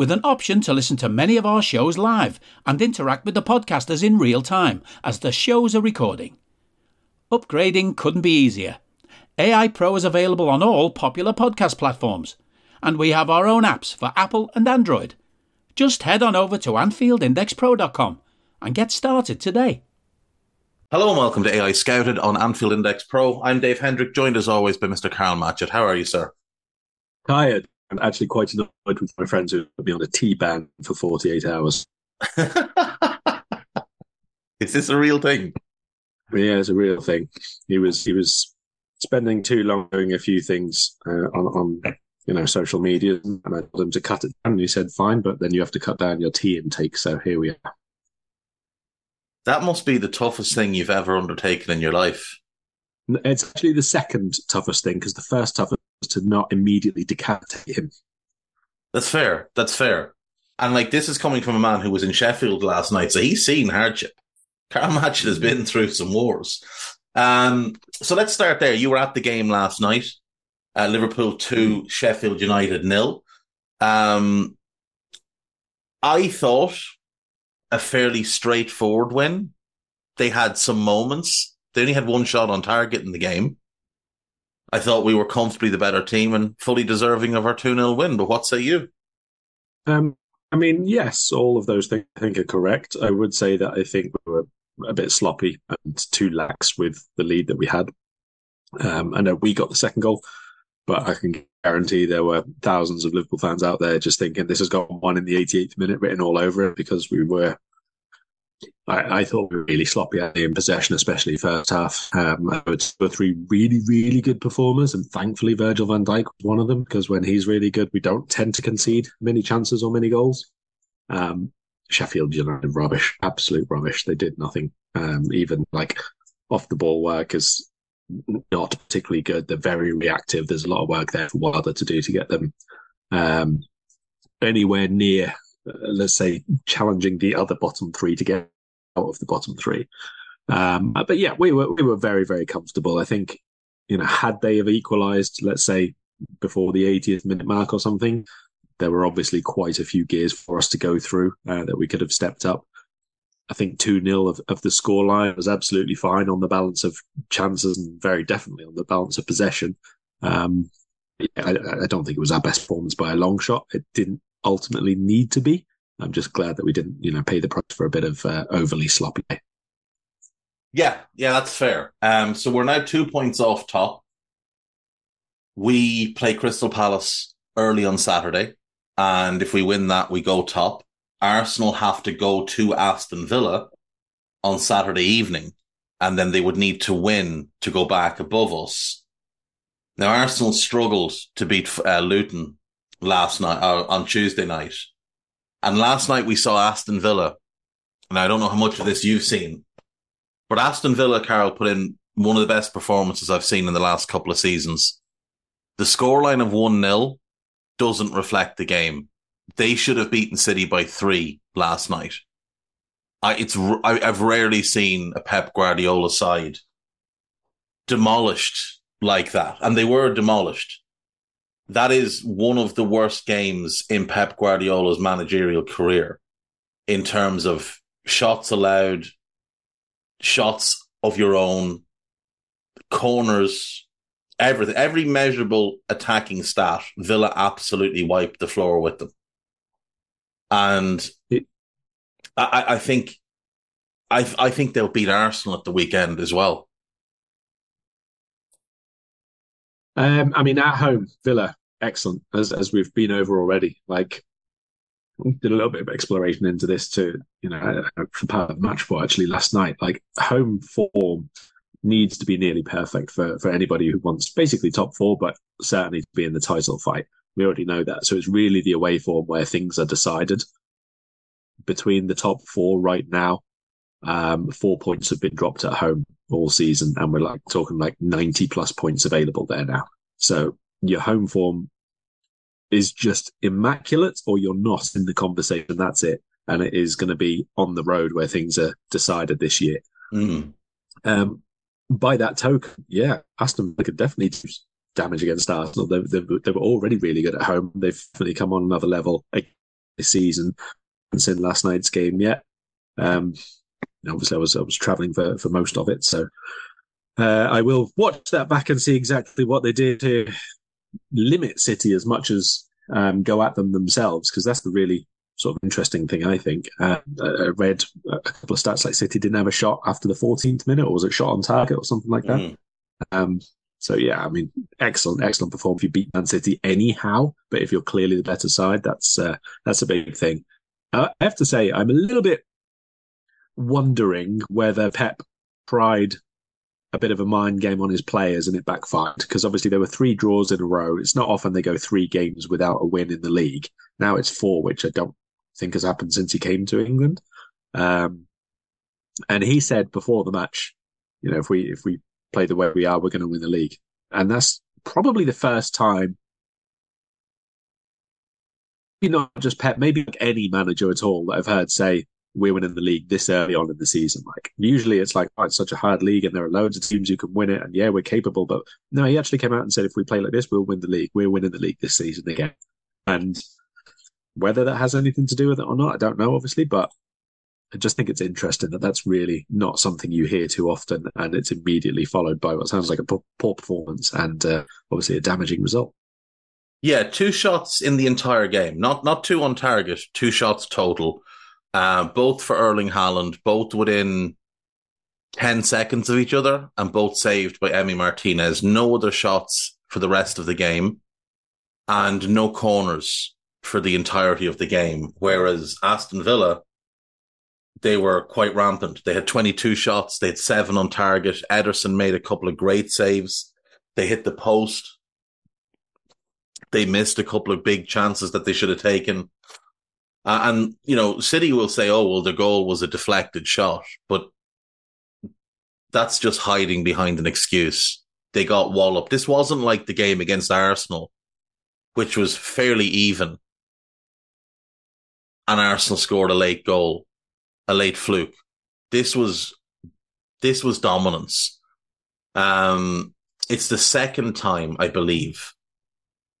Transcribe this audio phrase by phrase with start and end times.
[0.00, 3.42] with an option to listen to many of our shows live and interact with the
[3.42, 6.38] podcasters in real time as the shows are recording.
[7.30, 8.78] Upgrading couldn't be easier.
[9.36, 12.36] AI Pro is available on all popular podcast platforms,
[12.82, 15.16] and we have our own apps for Apple and Android.
[15.76, 18.22] Just head on over to AnfieldIndexPro.com
[18.62, 19.82] and get started today.
[20.90, 23.42] Hello and welcome to AEye Scouted on Anfield Index Pro.
[23.42, 25.10] I'm Dave Hendrick, joined as always by Mr.
[25.10, 25.68] Karl Matchett.
[25.68, 26.32] How are you, sir?
[27.28, 27.68] Tired.
[27.90, 30.94] I'm actually quite annoyed with my friends who put me on a T ban for
[30.94, 31.86] 48 hours.
[34.60, 35.52] Is this a real thing?
[36.32, 37.28] Yeah, it's a real thing.
[37.66, 38.54] He was he was
[39.00, 41.82] spending too long doing a few things uh, on on
[42.26, 44.52] you know social media, and I told him to cut it down.
[44.52, 47.18] And he said, "Fine, but then you have to cut down your tea intake." So
[47.18, 47.74] here we are.
[49.46, 52.38] That must be the toughest thing you've ever undertaken in your life.
[53.08, 57.90] It's actually the second toughest thing because the first toughest to not immediately decapitate him.
[58.92, 59.50] That's fair.
[59.54, 60.14] That's fair.
[60.58, 63.20] And like this is coming from a man who was in Sheffield last night, so
[63.20, 64.12] he's seen hardship.
[64.70, 66.62] Karl Matchett has been through some wars.
[67.14, 68.74] Um, so let's start there.
[68.74, 70.06] You were at the game last night.
[70.76, 73.24] Uh, Liverpool two, Sheffield United nil.
[73.80, 74.56] Um,
[76.02, 76.78] I thought
[77.70, 79.54] a fairly straightforward win.
[80.16, 81.56] They had some moments.
[81.74, 83.56] They only had one shot on target in the game.
[84.72, 87.92] I thought we were comfortably the better team and fully deserving of our 2 0
[87.92, 88.16] win.
[88.16, 88.88] But what say you?
[89.86, 90.16] Um,
[90.52, 92.96] I mean, yes, all of those things I think are correct.
[93.00, 94.46] I would say that I think we were
[94.86, 97.88] a bit sloppy and too lax with the lead that we had.
[98.78, 100.22] Um, I know we got the second goal,
[100.86, 104.60] but I can guarantee there were thousands of Liverpool fans out there just thinking this
[104.60, 107.58] has got one in the 88th minute written all over it because we were.
[108.86, 112.08] I, I thought we were really sloppy in possession, especially first half.
[112.14, 116.58] Um, would were three really, really good performers, and thankfully Virgil van Dijk was one
[116.58, 119.90] of them because when he's really good, we don't tend to concede many chances or
[119.90, 120.50] many goals.
[121.08, 121.52] Um,
[121.90, 124.04] Sheffield United rubbish, absolute rubbish.
[124.04, 124.72] They did nothing.
[124.94, 125.98] Um, even like
[126.50, 127.70] off the ball work is
[128.50, 129.46] not particularly good.
[129.46, 130.46] They're very reactive.
[130.46, 132.52] There's a lot of work there for Wilder to do to get them
[133.12, 133.60] um,
[134.42, 135.34] anywhere near,
[135.64, 138.48] let's say, challenging the other bottom three to get
[138.96, 139.88] out of the bottom three.
[140.48, 142.98] Um, but yeah, we were we were very very comfortable.
[142.98, 143.38] I think
[143.88, 145.94] you know had they have equalised, let's say
[146.40, 148.26] before the 80th minute mark or something,
[148.78, 151.86] there were obviously quite a few gears for us to go through uh, that we
[151.86, 152.66] could have stepped up.
[153.48, 156.96] I think 2 0 of, of the scoreline was absolutely fine on the balance of
[157.30, 159.76] chances and very definitely on the balance of possession.
[160.22, 160.70] Um,
[161.36, 161.50] I,
[161.82, 163.66] I, don't think it was our best performance by a long shot.
[163.72, 165.66] It didn't ultimately need to be.
[166.00, 168.24] I'm just glad that we didn't, you know, pay the price for a bit of
[168.24, 169.24] uh, overly sloppy.
[170.72, 171.92] Yeah, yeah, that's fair.
[172.00, 174.04] Um, so we're now two points off top.
[175.56, 178.54] We play Crystal Palace early on Saturday,
[178.96, 180.84] and if we win that, we go top.
[181.20, 183.68] Arsenal have to go to Aston Villa
[184.42, 185.52] on Saturday evening,
[186.00, 189.04] and then they would need to win to go back above us.
[189.98, 192.56] Now, Arsenal struggled to beat uh, Luton
[193.00, 194.74] last night uh, on Tuesday night,
[195.62, 197.36] and last night we saw Aston Villa.
[198.08, 199.64] And I don't know how much of this you've seen,
[200.48, 203.80] but Aston Villa, Karl, put in one of the best performances I've seen in the
[203.80, 205.00] last couple of seasons.
[205.78, 207.18] The scoreline of 1 0
[207.78, 209.08] doesn't reflect the game
[209.56, 212.14] they should have beaten City by three last night.
[213.22, 216.58] I, it's I, have rarely seen a Pep Guardiola side
[217.86, 220.79] demolished like that, and they were demolished.
[221.70, 226.18] That is one of the worst games in Pep Guardiola's managerial career
[226.88, 229.04] in terms of shots allowed,
[230.20, 231.84] shots of your own,
[232.90, 233.86] corners,
[234.40, 239.10] everything, every measurable attacking stat, Villa absolutely wiped the floor with them.
[240.50, 241.08] And
[242.36, 243.14] I, I think,
[244.10, 246.68] I, I think they'll beat Arsenal at the weekend as well.
[249.94, 253.80] Um, I mean, at home, Villa, excellent, as as we've been over already.
[253.88, 254.24] Like,
[255.40, 258.82] did a little bit of exploration into this to, you know, for part of match
[258.82, 259.76] for actually last night.
[259.80, 261.30] Like, home form
[261.82, 266.00] needs to be nearly perfect for for anybody who wants basically top four, but certainly
[266.00, 267.06] to be in the title fight.
[267.36, 268.06] We already know that.
[268.06, 270.42] So it's really the away form where things are decided
[271.66, 273.40] between the top four right now.
[274.02, 277.96] Um, four points have been dropped at home all season, and we're like talking like
[278.00, 279.84] 90 plus points available there now.
[280.16, 281.70] So your home form
[282.70, 285.76] is just immaculate, or you're not in the conversation.
[285.76, 286.22] That's it.
[286.46, 289.78] And it is going to be on the road where things are decided this year.
[290.12, 290.52] Mm.
[291.04, 291.42] Um,
[291.88, 294.48] by that token, yeah, Aston could definitely do
[294.94, 295.86] damage against Arsenal.
[295.86, 297.72] They, they, they, were already really good at home.
[297.74, 300.54] They've definitely come on another level this season.
[301.12, 302.42] And in last night's game yet.
[302.96, 303.34] Um,
[304.08, 306.28] obviously, I was I was travelling for for most of it, so
[307.18, 310.30] uh, I will watch that back and see exactly what they did to
[311.12, 315.06] limit City as much as um, go at them themselves, because that's the really
[315.36, 316.68] sort of interesting thing, I think.
[316.78, 320.14] Uh, I read a couple of stats like City didn't have a shot after the
[320.14, 322.40] 14th minute, or was it shot on target or something like that?
[322.40, 322.56] Mm.
[323.12, 323.40] Um,
[323.78, 325.80] so yeah, I mean, excellent, excellent performance.
[325.80, 329.38] If you beat Man City anyhow, but if you're clearly the better side, that's uh,
[329.64, 330.44] that's a big thing.
[330.92, 332.44] Uh, I have to say, I'm a little bit
[333.56, 335.22] wondering whether Pep
[335.66, 336.16] tried
[336.92, 339.78] a bit of a mind game on his players and it backfired because obviously there
[339.78, 340.98] were three draws in a row.
[340.98, 343.68] It's not often they go three games without a win in the league.
[343.98, 345.14] Now it's four, which I don't
[345.56, 347.20] think has happened since he came to England.
[347.74, 348.26] Um,
[349.28, 350.74] and he said before the match,
[351.22, 352.00] you know, if we if we
[352.32, 353.76] play the way we are, we're going to win the league,
[354.10, 356.16] and that's probably the first time.
[359.02, 362.74] Maybe Not just Pep, maybe any manager at all that I've heard say we're winning
[362.74, 364.22] the league this early on in the season.
[364.26, 366.86] Like usually it's like, oh, it's such a hard league and there are loads of
[366.86, 367.62] teams who can win it.
[367.62, 368.46] And yeah, we're capable.
[368.46, 368.62] But
[368.92, 370.86] no, he actually came out and said, if we play like this, we'll win the
[370.86, 371.10] league.
[371.14, 372.52] We're winning the league this season again.
[373.06, 373.38] And
[374.34, 376.90] whether that has anything to do with it or not, I don't know, obviously, but
[377.72, 381.34] I just think it's interesting that that's really not something you hear too often, and
[381.34, 385.62] it's immediately followed by what sounds like a poor performance and uh, obviously a damaging
[385.62, 385.94] result.
[386.82, 391.22] Yeah, two shots in the entire game, not not two on target, two shots total,
[391.74, 394.36] uh, both for Erling Haaland, both within
[395.32, 398.62] ten seconds of each other, and both saved by Emi Martinez.
[398.62, 401.00] No other shots for the rest of the game,
[401.88, 405.12] and no corners for the entirety of the game.
[405.18, 406.62] Whereas Aston Villa,
[407.82, 409.02] they were quite rampant.
[409.04, 411.42] They had 22 shots, they had seven on target.
[411.50, 413.52] Ederson made a couple of great saves.
[413.96, 414.98] They hit the post.
[416.72, 419.30] They missed a couple of big chances that they should have taken.
[420.24, 423.84] Uh, and, you know, City will say, oh, well, the goal was a deflected shot,
[424.08, 424.28] but
[425.92, 428.02] that's just hiding behind an excuse.
[428.32, 429.10] They got walloped.
[429.10, 431.10] This wasn't like the game against Arsenal,
[431.94, 433.38] which was fairly even
[435.50, 437.06] and Arsenal scored a late goal,
[437.66, 438.34] a late fluke.
[438.92, 439.52] This was
[440.42, 441.58] this was dominance.
[442.36, 443.14] Um,
[443.48, 445.52] it's the second time, I believe,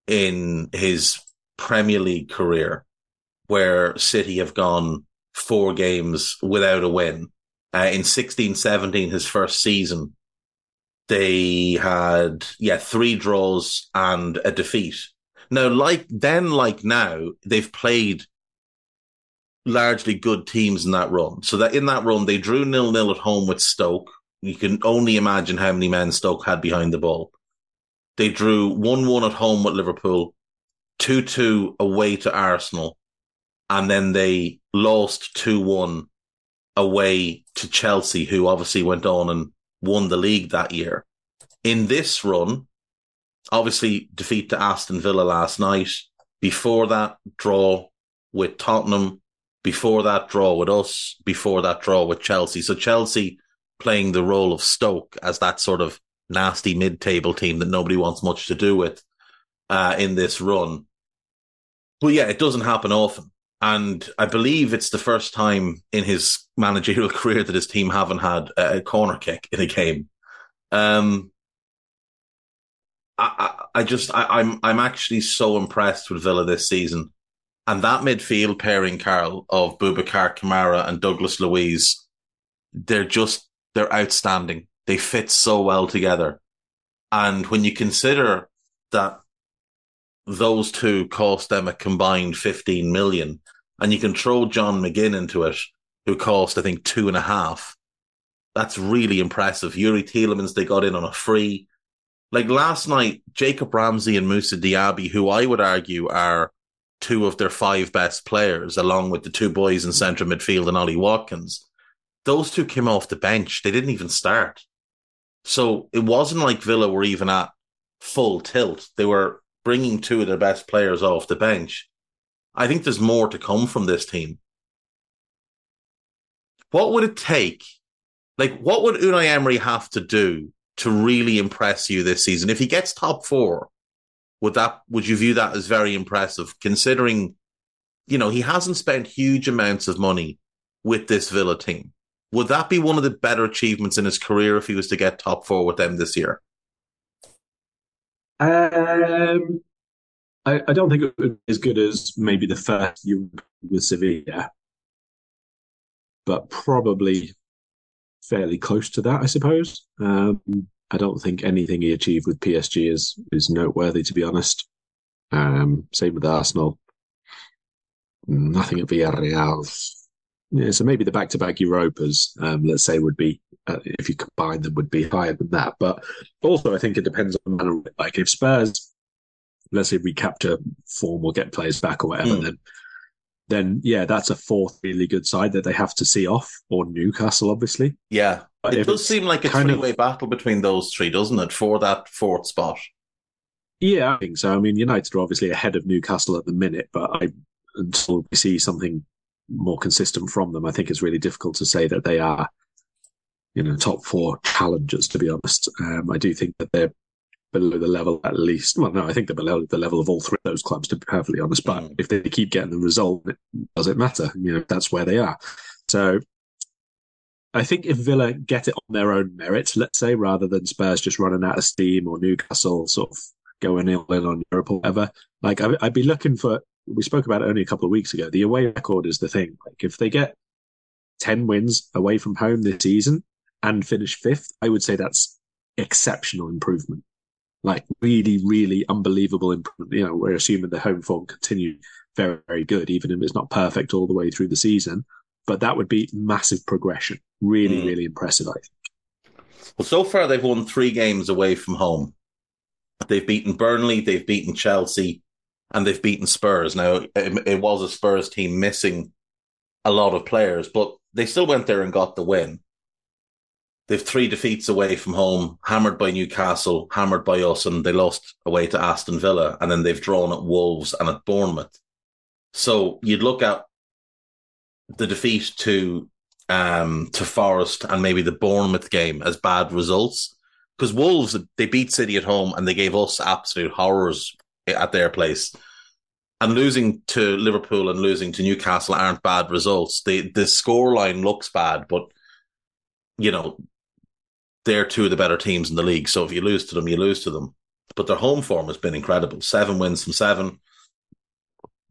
[0.06, 1.20] in his
[1.58, 2.84] Premier League career
[3.50, 5.04] where City have gone
[5.34, 7.28] four games without a win.
[7.74, 10.14] Uh, in 16 17, his first season,
[11.08, 14.94] they had, yeah, three draws and a defeat.
[15.50, 18.22] Now, like then, like now, they've played
[19.66, 21.42] largely good teams in that run.
[21.42, 24.10] So that in that run, they drew nil nil at home with Stoke.
[24.42, 27.32] You can only imagine how many men Stoke had behind the ball.
[28.16, 30.34] They drew 1 1 at home with Liverpool,
[31.00, 32.96] 2 2 away to Arsenal,
[33.70, 36.06] and then they lost 2 1
[36.76, 41.06] away to Chelsea, who obviously went on and won the league that year.
[41.62, 42.66] In this run,
[43.52, 45.90] obviously defeat to Aston Villa last night.
[46.40, 47.86] Before that, draw
[48.32, 49.22] with Tottenham,
[49.62, 52.62] before that draw with us, before that draw with Chelsea.
[52.62, 53.38] So Chelsea
[53.78, 58.22] playing the role of Stoke as that sort of nasty mid-table team that nobody wants
[58.22, 59.02] much to do with
[59.68, 60.86] uh, in this run.
[62.00, 63.30] But yeah, it doesn't happen often.
[63.62, 68.18] And I believe it's the first time in his managerial career that his team haven't
[68.18, 70.08] had a corner kick in a game.
[70.72, 71.30] Um,
[73.18, 77.12] I, I, I just I, I'm I'm actually so impressed with Villa this season.
[77.66, 82.06] And that midfield pairing, Karl, of Boubacar Kamara and Douglas Luiz,
[82.72, 84.66] they're just they're outstanding.
[84.86, 86.40] They fit so well together.
[87.12, 88.48] And when you consider
[88.92, 89.20] that
[90.38, 93.40] those two cost them a combined 15 million,
[93.80, 95.56] and you can throw John McGinn into it,
[96.06, 97.76] who cost, I think, two and a half.
[98.54, 99.74] That's really impressive.
[99.74, 101.68] Youri Tielemans, they got in on a free.
[102.32, 106.52] Like last night, Jacob Ramsey and Moussa Diaby, who I would argue are
[107.00, 110.76] two of their five best players, along with the two boys in centre midfield and
[110.76, 111.66] Ollie Watkins,
[112.24, 113.62] those two came off the bench.
[113.62, 114.62] They didn't even start.
[115.44, 117.50] So it wasn't like Villa were even at
[118.00, 118.88] full tilt.
[118.96, 121.88] They were bringing two of their best players off the bench.
[122.54, 124.38] I think there's more to come from this team.
[126.70, 127.64] What would it take?
[128.38, 132.48] Like, what would Unai Emery have to do to really impress you this season?
[132.48, 133.68] If he gets top four,
[134.40, 136.58] would that would you view that as very impressive?
[136.60, 137.34] Considering,
[138.06, 140.38] you know, he hasn't spent huge amounts of money
[140.82, 141.92] with this Villa team.
[142.32, 144.96] Would that be one of the better achievements in his career if he was to
[144.96, 146.40] get top four with them this year?
[148.40, 149.60] Um,
[150.46, 153.26] I, I don't think it would be as good as maybe the first year
[153.68, 154.50] with Sevilla,
[156.24, 157.34] but probably
[158.22, 159.86] fairly close to that, I suppose.
[160.00, 160.40] Um,
[160.90, 164.66] I don't think anything he achieved with PSG is is noteworthy, to be honest.
[165.30, 166.78] Um, same with Arsenal.
[168.26, 169.64] Nothing at Villarreal
[170.50, 174.62] yeah, so maybe the back-to-back Europas, um, let's say, would be uh, if you combine
[174.62, 175.74] them, would be higher than that.
[175.78, 176.04] But
[176.42, 177.82] also, I think it depends on the manner.
[177.98, 178.92] Like if Spurs,
[179.72, 182.42] let's say, recapture form or get players back or whatever, mm.
[182.42, 182.58] then
[183.48, 186.86] then yeah, that's a fourth really good side that they have to see off, or
[186.86, 187.96] Newcastle, obviously.
[188.08, 191.52] Yeah, but it does seem like a three-way of, battle between those three, doesn't it,
[191.52, 192.78] for that fourth spot?
[193.80, 194.54] Yeah, I think so.
[194.54, 197.32] I mean, United are obviously ahead of Newcastle at the minute, but I
[197.74, 199.04] until we see something
[199.48, 202.48] more consistent from them, I think it's really difficult to say that they are,
[203.54, 205.08] you know, top four challengers.
[205.08, 206.92] To be honest, um, I do think that they're
[207.52, 208.78] below the level at least.
[208.78, 210.88] Well, no, I think they're below the level of all three of those clubs.
[210.88, 211.94] To be perfectly honest, but mm.
[211.98, 213.26] if they keep getting the result,
[213.76, 214.30] does it matter?
[214.34, 215.38] You know, that's where they are.
[215.88, 216.20] So.
[217.52, 221.00] I think if Villa get it on their own merit, let's say, rather than Spurs
[221.00, 223.18] just running out of steam or Newcastle sort of
[223.60, 225.10] going ill in on Europe or whatever,
[225.42, 228.30] like I'd be looking for we spoke about it only a couple of weeks ago.
[228.30, 229.56] The away record is the thing.
[229.66, 230.34] Like if they get
[231.20, 233.22] 10 wins away from home this season
[233.62, 235.38] and finish fifth, I would say that's
[235.76, 237.04] exceptional improvement.
[237.62, 239.92] Like really, really unbelievable improvement.
[239.92, 241.76] You know, we're assuming the home form continue
[242.16, 245.04] very, very good, even if it's not perfect all the way through the season.
[245.46, 247.18] But that would be massive progression.
[247.40, 247.86] Really, mm.
[247.86, 249.44] really impressive, I think.
[249.78, 252.14] Well, so far they've won three games away from home.
[253.08, 255.22] They've beaten Burnley, they've beaten Chelsea,
[255.72, 256.76] and they've beaten Spurs.
[256.76, 259.12] Now, it, it, was a Spurs team missing
[259.84, 262.60] a lot of players, but they still went there and got the win.
[263.90, 268.36] They've three defeats away from home, hammered by Newcastle, hammered by us, and they lost
[268.46, 271.76] away to Aston Villa, and then they've drawn at Wolves and at Bournemouth.
[272.52, 273.64] So you'd look at
[274.96, 276.08] the defeat to
[276.48, 280.36] um, to Forest and maybe the Bournemouth game as bad results
[280.78, 284.36] because Wolves they beat City at home and they gave us absolute horrors
[284.68, 285.52] at their place.
[286.40, 290.02] And losing to Liverpool and losing to Newcastle aren't bad results.
[290.04, 292.04] The the scoreline looks bad, but
[293.18, 293.58] you know
[294.64, 296.08] they're two of the better teams in the league.
[296.08, 297.54] So if you lose to them, you lose to them.
[297.96, 299.40] But their home form has been incredible.
[299.40, 300.60] Seven wins from seven.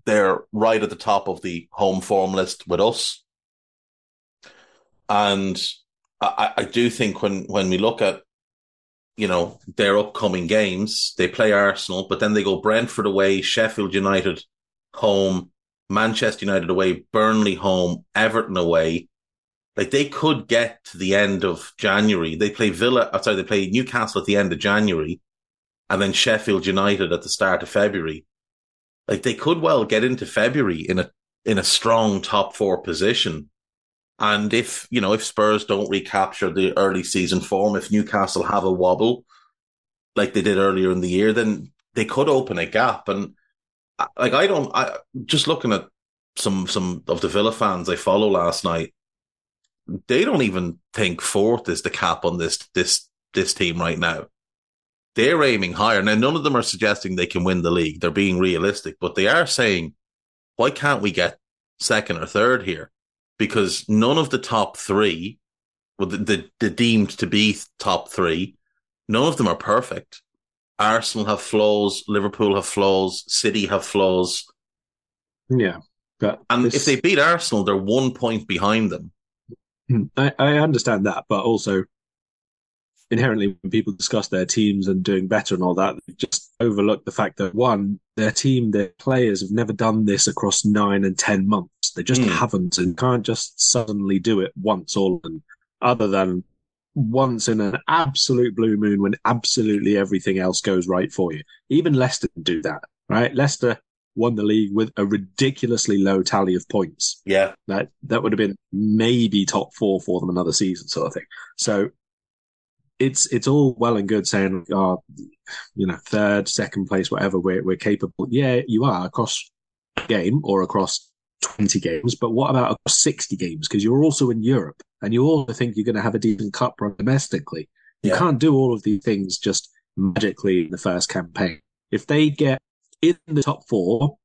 [0.06, 3.24] They're right at the top of the home form list with us.
[5.08, 5.62] And
[6.22, 8.22] I, I do think when when we look at
[9.20, 11.14] you know, their upcoming games.
[11.18, 14.42] They play Arsenal, but then they go Brentford away, Sheffield United
[14.96, 15.52] home,
[15.90, 19.10] Manchester United away, Burnley home, Everton away.
[19.76, 22.36] Like they could get to the end of January.
[22.36, 25.22] They play Villa, uh, sorry, they play Newcastle at the end of January,
[25.90, 28.26] and then Sheffield United at the start of February.
[29.08, 31.12] Like they could well get into February in a
[31.46, 33.50] in a strong top four position
[34.20, 38.66] and if, you know, if Spurs don't recapture the early season form, if Newcastle have
[38.66, 39.24] a wobble
[40.16, 43.08] like they did earlier in the year, then they could open a gap.
[43.08, 43.36] And
[44.18, 45.88] like, I don't, I just looking at
[46.36, 48.94] some, some of the Villa fans I follow last night,
[50.08, 54.27] they don't even think fourth is the cap on this, this, this team right now.
[55.15, 56.01] They're aiming higher.
[56.01, 58.00] Now, none of them are suggesting they can win the league.
[58.00, 59.93] They're being realistic, but they are saying,
[60.55, 61.38] why can't we get
[61.79, 62.91] second or third here?
[63.38, 65.39] because none of the top three,
[65.98, 68.58] well, the, the, the deemed to be top three,
[69.08, 70.22] none of them are perfect.
[70.77, 74.46] Arsenal have flaws, Liverpool have flaws, City have flaws.
[75.50, 75.77] Yeah.
[76.19, 79.13] But And this- if they beat Arsenal, they're one point behind them.
[80.17, 81.84] I, I understand that, but also
[83.12, 87.05] inherently when people discuss their teams and doing better and all that, they just overlook
[87.05, 91.17] the fact that one, their team, their players have never done this across nine and
[91.17, 91.91] ten months.
[91.96, 92.27] They just Hmm.
[92.29, 95.41] haven't and can't just suddenly do it once all and
[95.81, 96.43] other than
[96.93, 101.41] once in an absolute blue moon when absolutely everything else goes right for you.
[101.69, 103.34] Even Leicester do that, right?
[103.34, 103.79] Leicester
[104.20, 107.54] won the league with a ridiculously low tally of points Yeah.
[107.68, 111.26] that that would have been maybe top four for them another season sort of thing.
[111.58, 111.90] So
[113.00, 115.02] it's it's all well and good saying, oh,
[115.76, 118.28] you know, third, second place, whatever, we're we're capable.
[118.30, 119.50] Yeah, you are across
[119.98, 121.10] a game or across
[121.42, 123.68] twenty games, but what about across sixty games?
[123.68, 126.54] Because you're also in Europe and you also think you're going to have a decent
[126.54, 127.70] cup run domestically.
[128.04, 128.18] You Yeah.
[128.18, 131.60] can't do all of these things just magically in the first campaign.
[131.92, 132.60] If they get
[133.01, 134.18] in the top four,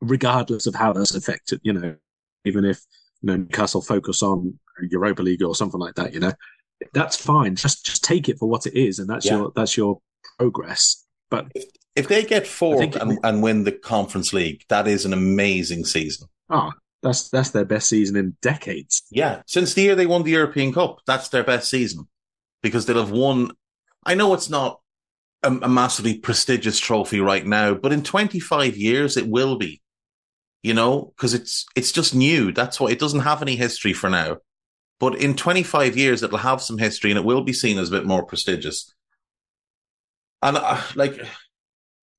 [0.00, 1.96] regardless of how that's affected, you know,
[2.44, 2.80] even if
[3.22, 4.58] you know Newcastle focus on
[4.90, 6.32] Europa League or something like that, you know,
[6.92, 7.56] that's fine.
[7.56, 9.38] Just just take it for what it is, and that's Yeah.
[9.38, 10.00] your that's your
[10.38, 11.04] progress.
[11.30, 11.50] But
[11.96, 16.28] If they get four and, and win the Conference League, that is an amazing season.
[16.50, 19.02] ah, that's that's their best season in decades.
[19.10, 19.42] Yeah.
[19.46, 22.06] Since the year they won the European Cup, that's their best season
[22.62, 23.50] because they'll have won.
[24.06, 24.80] I know it's not
[25.44, 29.80] a, a massively prestigious trophy right now, but in 25 years it will be.
[30.62, 32.50] You know, because it's it's just new.
[32.50, 34.38] That's why it doesn't have any history for now.
[34.98, 37.92] But in 25 years, it'll have some history and it will be seen as a
[37.92, 38.94] bit more prestigious.
[40.40, 41.20] And uh, like,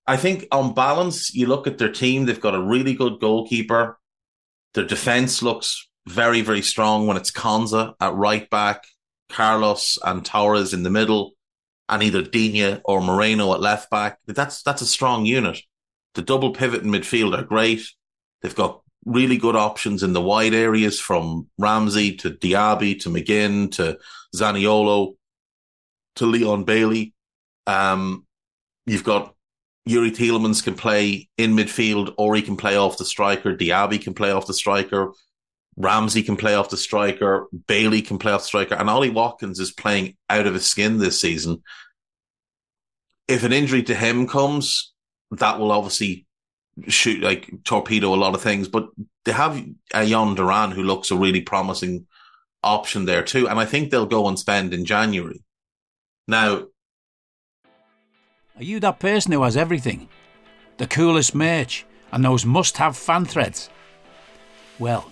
[0.05, 3.98] I think on balance, you look at their team, they've got a really good goalkeeper.
[4.75, 8.84] Their defense looks very, very strong when it's Konsa at right back,
[9.29, 11.32] Carlos and Torres in the middle,
[11.89, 14.19] and either Digne or Moreno at left back.
[14.25, 15.59] That's that's a strong unit.
[16.15, 17.81] The double pivot in midfield are great.
[18.41, 23.71] They've got really good options in the wide areas from Ramsey to Diaby to McGinn
[23.74, 24.00] to
[24.35, 25.15] Zaniolo
[26.15, 27.13] to Leon Bailey.
[27.67, 28.25] Um,
[28.85, 29.35] you've got
[29.87, 33.55] Youri Tielemans can play in midfield or he can play off the striker.
[33.55, 35.11] Diaby can play off the striker.
[35.77, 37.48] Ramsey can play off the striker.
[37.68, 38.75] Bailey can play off the striker.
[38.75, 41.64] And Ollie Watkins is playing out of his skin this season.
[43.27, 44.94] If an injury to him comes,
[45.31, 46.25] that will obviously
[46.88, 48.68] shoot like torpedo a lot of things.
[48.68, 48.90] But
[49.25, 49.57] they have
[49.94, 52.05] a Jhon Duran who looks a really promising
[52.64, 53.50] option there too.
[53.50, 55.44] And I think they'll go and spend in January.
[56.27, 56.66] Now,
[58.55, 60.07] Are you that person who has everything?
[60.77, 63.70] The coolest merch and those must have fan threads?
[64.79, 65.11] Well,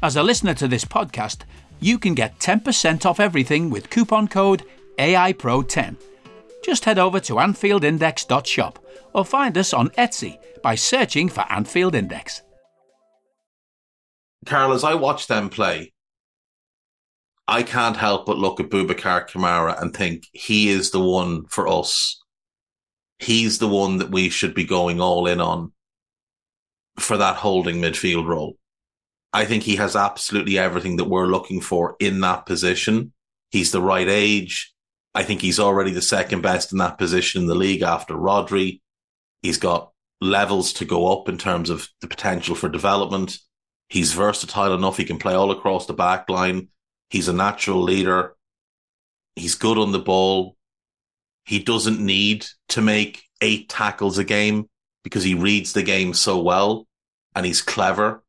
[0.00, 1.38] As a listener to this podcast,
[1.80, 4.64] you can get 10% off everything with coupon code
[4.96, 5.96] AIPRO10.
[6.64, 8.78] Just head over to AnfieldIndex.shop
[9.12, 12.42] or find us on Etsy by searching for Anfield Index.
[14.46, 15.92] Karl, as I watch them play,
[17.48, 21.66] I can't help but look at Boubacar Kamara and think he is the one for
[21.66, 22.22] us.
[23.18, 25.72] He's the one that we should be going all in on
[27.00, 28.56] for that holding midfield role.
[29.32, 33.12] I think he has absolutely everything that we're looking for in that position.
[33.50, 34.72] He's the right age.
[35.14, 38.80] I think he's already the second best in that position in the league after Rodri.
[39.42, 43.38] He's got levels to go up in terms of the potential for development.
[43.88, 44.96] He's versatile enough.
[44.96, 46.68] He can play all across the back line.
[47.10, 48.34] He's a natural leader.
[49.34, 50.56] He's good on the ball.
[51.44, 54.68] He doesn't need to make eight tackles a game
[55.04, 56.86] because he reads the game so well
[57.34, 58.22] and he's clever.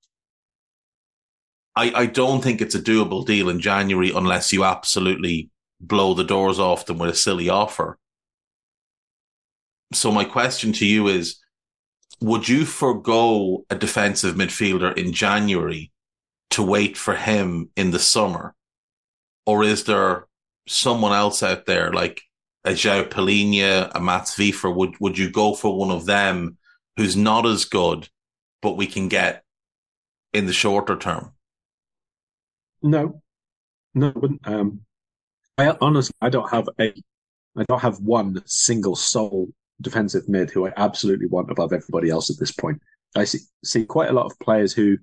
[1.80, 6.26] I, I don't think it's a doable deal in January unless you absolutely blow the
[6.26, 7.98] doors off them with a silly offer.
[9.94, 11.40] So my question to you is,
[12.20, 15.94] would you forego a defensive midfielder in January
[16.50, 18.56] to wait for him in the summer?
[19.46, 20.28] Or is there
[20.68, 22.24] someone else out there like
[22.66, 24.70] a João Palhinha, a Mats Wieffer?
[24.70, 26.58] Would, would you go for one of them
[26.98, 28.10] who's not as good,
[28.62, 29.46] but we can get
[30.34, 31.32] in the shorter term?
[32.82, 33.22] No,
[33.94, 34.48] no, I wouldn't.
[34.48, 34.82] Um,
[35.58, 36.94] I honestly, I don't have a,
[37.58, 39.50] I don't have one single sole
[39.82, 42.82] defensive mid who I absolutely want above everybody else at this point.
[43.16, 44.98] I see, see quite a lot of players who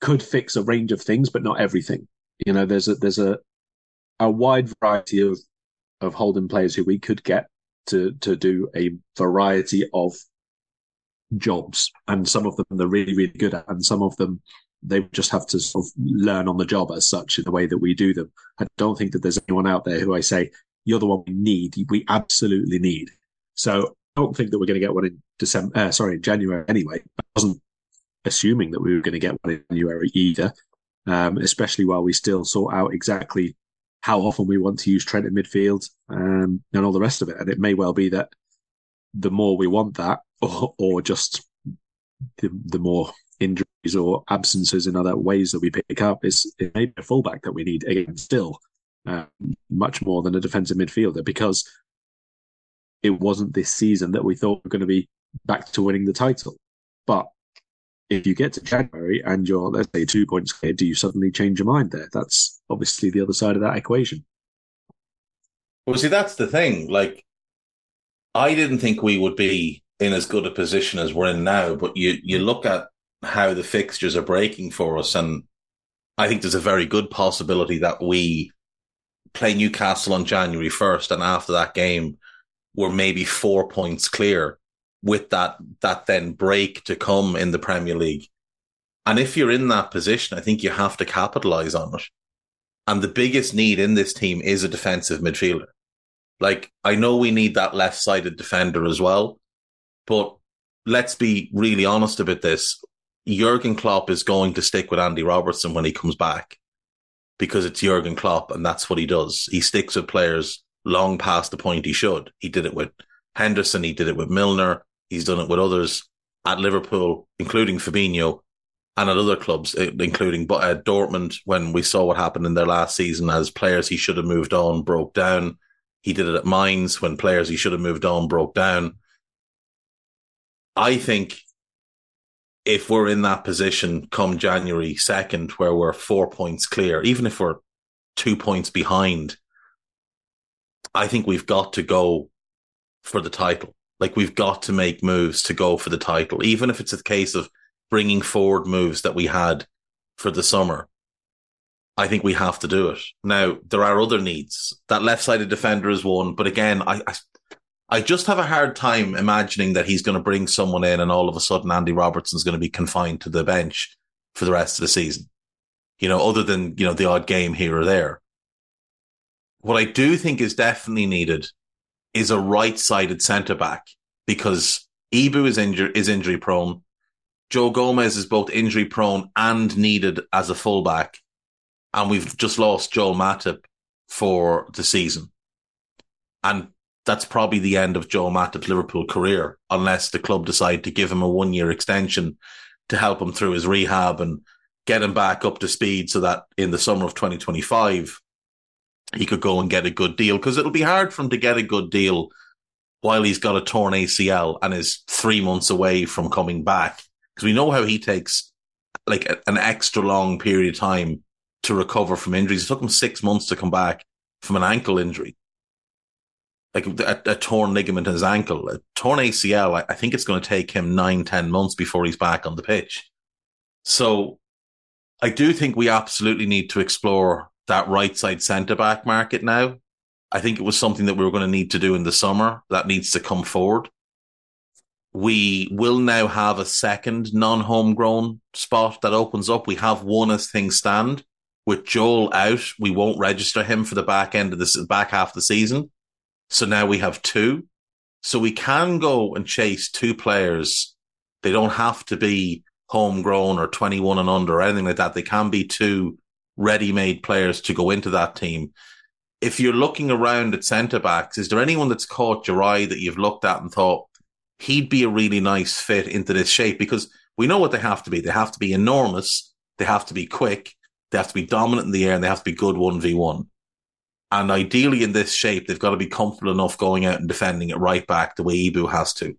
[0.00, 2.06] could fix a range of things, but not everything.
[2.44, 3.38] You know, there's a there's a
[4.20, 5.38] a wide variety of
[6.00, 7.46] of holding players who we could get
[7.86, 10.14] to to do a variety of
[11.36, 14.40] jobs, and some of them they're really really good at, and some of them
[14.82, 17.66] they just have to sort of learn on the job as such in the way
[17.66, 18.30] that we do them.
[18.60, 20.50] I don't think that there's anyone out there who I say
[20.84, 23.10] you're the one we need, we absolutely need.
[23.54, 25.76] So I don't think that we're going to get one in December.
[25.76, 27.02] Uh, sorry, in January anyway.
[27.18, 27.60] I wasn't
[28.24, 30.52] assuming that we were going to get one in January either,
[31.06, 33.56] um, especially while we still sort out exactly
[34.00, 37.28] how often we want to use Trent in midfield um, and all the rest of
[37.28, 37.36] it.
[37.38, 38.28] And it may well be that
[39.14, 41.44] the more we want that, or, or just
[42.38, 43.10] the, the more
[43.40, 47.02] injuries or absences in other ways that we pick up, is it may be a
[47.02, 48.58] fullback that we need again still.
[49.06, 49.24] Uh,
[49.70, 51.64] much more than a defensive midfielder because
[53.04, 55.08] it wasn't this season that we thought we were going to be
[55.44, 56.56] back to winning the title.
[57.06, 57.28] But
[58.10, 61.30] if you get to January and you're, let's say, two points clear, do you suddenly
[61.30, 62.08] change your mind there?
[62.12, 64.24] That's obviously the other side of that equation.
[65.86, 66.88] Well, see, that's the thing.
[66.88, 67.24] Like,
[68.34, 71.76] I didn't think we would be in as good a position as we're in now,
[71.76, 72.88] but you, you look at
[73.22, 75.44] how the fixtures are breaking for us, and
[76.18, 78.52] I think there's a very good possibility that we
[79.34, 82.18] play Newcastle on January 1st, and after that game,
[82.74, 84.58] we're maybe four points clear
[85.02, 88.26] with that that then break to come in the Premier League.
[89.04, 92.02] And if you're in that position, I think you have to capitalize on it.
[92.86, 95.66] And the biggest need in this team is a defensive midfielder.
[96.40, 99.38] Like I know we need that left-sided defender as well,
[100.06, 100.36] but
[100.86, 102.82] let's be really honest about this.
[103.28, 106.58] Jurgen Klopp is going to stick with Andy Robertson when he comes back
[107.38, 109.48] because it's Jurgen Klopp and that's what he does.
[109.50, 112.30] He sticks with players long past the point he should.
[112.38, 112.90] He did it with
[113.34, 116.08] Henderson, he did it with Milner, He's done it with others
[116.44, 118.40] at Liverpool, including Fabinho,
[118.96, 122.66] and at other clubs, eh, including uh, Dortmund, when we saw what happened in their
[122.66, 125.58] last season as players he should have moved on broke down.
[126.02, 128.98] He did it at Mainz when players he should have moved on broke down.
[130.74, 131.38] I think
[132.66, 137.38] if we're in that position come January 2nd, where we're four points clear, even if
[137.38, 137.56] we're
[138.16, 139.36] two points behind,
[140.92, 142.28] I think we've got to go
[143.04, 143.74] for the title.
[144.00, 147.02] Like we've got to make moves to go for the title, even if it's a
[147.02, 147.48] case of
[147.88, 149.66] bringing forward moves that we had
[150.18, 150.88] for the summer.
[151.96, 152.98] I think we have to do it.
[153.24, 154.78] Now, there are other needs.
[154.88, 157.14] That left sided defender is one, but again, I, I,
[157.88, 161.12] I just have a hard time imagining that he's going to bring someone in and
[161.12, 163.96] all of a sudden Andy Robertson's going to be confined to the bench
[164.34, 165.28] for the rest of the season.
[165.98, 168.20] You know, other than, you know, the odd game here or there.
[169.60, 171.46] What I do think is definitely needed
[172.12, 173.86] is a right sided centre back
[174.26, 176.82] because Ibou is injured is injury prone.
[177.50, 181.18] Joe Gomez is both injury prone and needed as a fullback.
[181.94, 183.64] And we've just lost Joel Matip
[184.08, 185.30] for the season.
[186.42, 186.68] And
[187.06, 191.10] that's probably the end of Joe Matip's Liverpool career, unless the club decide to give
[191.10, 192.36] him a one year extension
[192.88, 194.40] to help him through his rehab and
[194.86, 198.20] get him back up to speed so that in the summer of 2025,
[199.14, 201.36] he could go and get a good deal because it'll be hard for him to
[201.36, 202.28] get a good deal
[203.00, 207.00] while he's got a torn ACL and is three months away from coming back.
[207.34, 208.52] Because we know how he takes
[209.06, 211.22] like a, an extra long period of time
[211.64, 212.64] to recover from injuries.
[212.64, 214.04] It took him six months to come back
[214.42, 215.36] from an ankle injury,
[216.76, 219.80] like a, a torn ligament in his ankle, a torn ACL.
[219.80, 222.54] I, I think it's going to take him nine, ten months before he's back on
[222.54, 223.10] the pitch.
[223.86, 224.38] So
[225.22, 229.76] I do think we absolutely need to explore that right side centre back market now.
[230.30, 232.12] I think it was something that we were going to need to do in the
[232.12, 233.88] summer that needs to come forward.
[235.14, 239.66] We will now have a second non homegrown spot that opens up.
[239.66, 241.24] We have one as things stand.
[241.64, 245.28] With Joel out, we won't register him for the back end of this back half
[245.28, 245.90] of the season.
[246.50, 247.66] So now we have two.
[248.22, 250.94] So we can go and chase two players.
[251.42, 255.14] They don't have to be homegrown or 21 and under or anything like that.
[255.14, 256.18] They can be two
[256.56, 258.72] ready-made players to go into that team.
[259.40, 262.98] If you're looking around at centre backs, is there anyone that's caught your eye that
[262.98, 264.06] you've looked at and thought
[264.58, 266.78] he'd be a really nice fit into this shape?
[266.78, 268.20] Because we know what they have to be.
[268.20, 269.52] They have to be enormous.
[269.78, 270.72] They have to be quick.
[271.10, 273.46] They have to be dominant in the air and they have to be good 1v1.
[274.32, 277.70] And ideally in this shape, they've got to be comfortable enough going out and defending
[277.70, 279.36] it right back the way Ibou has to.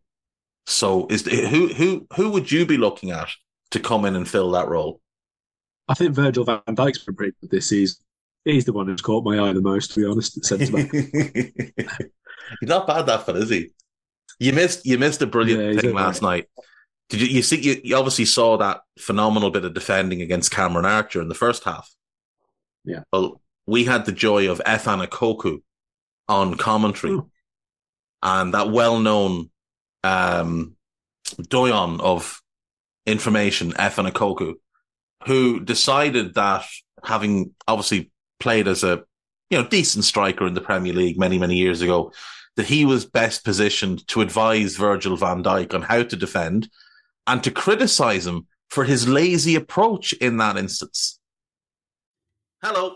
[0.65, 3.29] So is who who who would you be looking at
[3.71, 5.01] to come in and fill that role?
[5.87, 8.03] I think Virgil van Dijk's been pretty good this season.
[8.43, 10.89] He's the one who's caught my eye the most, to be honest, centre back.
[12.59, 13.71] He's not bad that fun, is he?
[14.39, 16.47] You missed you missed a brilliant Yeah, thing last night.
[17.09, 17.59] Did you, you see?
[17.59, 21.63] You, you obviously saw that phenomenal bit of defending against Cameron Archer in the first
[21.63, 21.89] half.
[22.83, 23.03] Yeah.
[23.11, 25.61] Well, we had the joy of Efan Ekoku
[26.27, 27.27] on commentary, Hmm.
[28.23, 29.49] and that well-known
[30.03, 30.75] um,
[31.49, 32.41] doyon of
[33.05, 34.55] information, Efan Ekoku,
[35.25, 36.65] who decided that
[37.03, 39.03] having obviously played as a
[39.49, 42.11] you know decent striker in the Premier League many many years ago,
[42.55, 46.69] that he was best positioned to advise Virgil van Dijk on how to defend
[47.25, 51.19] and to criticize him for his lazy approach in that instance.
[52.63, 52.95] Hello,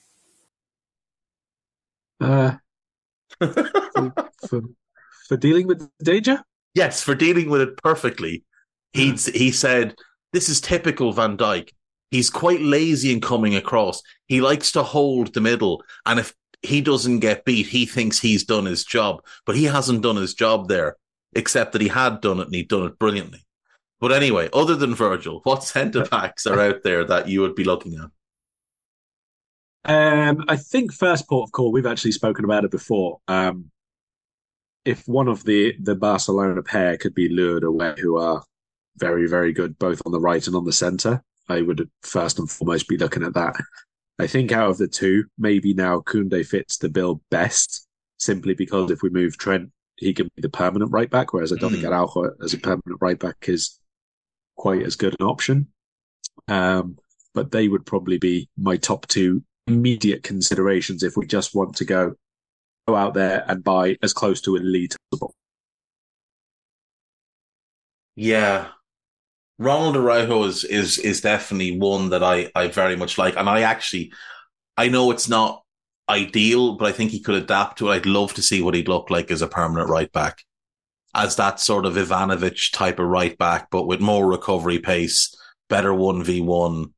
[2.21, 2.53] Uh,
[3.39, 4.13] for,
[4.47, 4.61] for,
[5.27, 6.43] for dealing with danger?
[6.73, 8.43] Yes, for dealing with it perfectly.
[8.93, 9.95] He he said
[10.33, 11.71] this is typical Van Dijk.
[12.11, 14.01] He's quite lazy in coming across.
[14.27, 18.43] He likes to hold the middle, and if he doesn't get beat, he thinks he's
[18.43, 19.23] done his job.
[19.45, 20.97] But he hasn't done his job there,
[21.33, 23.45] except that he had done it and he'd done it brilliantly.
[23.99, 27.63] But anyway, other than Virgil, what centre backs are out there that you would be
[27.63, 28.09] looking at?
[29.83, 33.19] Um, I think first port of call, we've actually spoken about it before.
[33.27, 33.71] Um,
[34.85, 38.43] if one of the, the Barcelona pair could be lured away, who are
[38.97, 42.49] very, very good both on the right and on the centre, I would first and
[42.49, 43.55] foremost be looking at that.
[44.19, 48.91] I think out of the two, maybe now Koundé fits the bill best, simply because
[48.91, 51.83] if we move Trent, he can be the permanent right back, whereas I don't think
[51.83, 51.89] Mm.
[51.91, 53.79] Araujo as a permanent right back is
[54.55, 55.67] quite as good an option.
[56.47, 56.97] Um,
[57.33, 61.85] but they would probably be my top two immediate considerations if we just want to
[61.85, 62.13] go
[62.87, 65.33] go out there and buy as close to elite as possible.
[68.15, 68.69] Yeah.
[69.59, 73.61] Ronald Araujo is is is definitely one that I I very much like, and I
[73.61, 74.11] actually
[74.75, 75.63] I know it's not
[76.09, 77.93] ideal, but I think he could adapt to it.
[77.93, 80.43] I'd love to see what he'd look like as a permanent right back,
[81.13, 85.35] as that sort of Ivanovic type of right back, but with more recovery pace,
[85.69, 86.93] better one v one.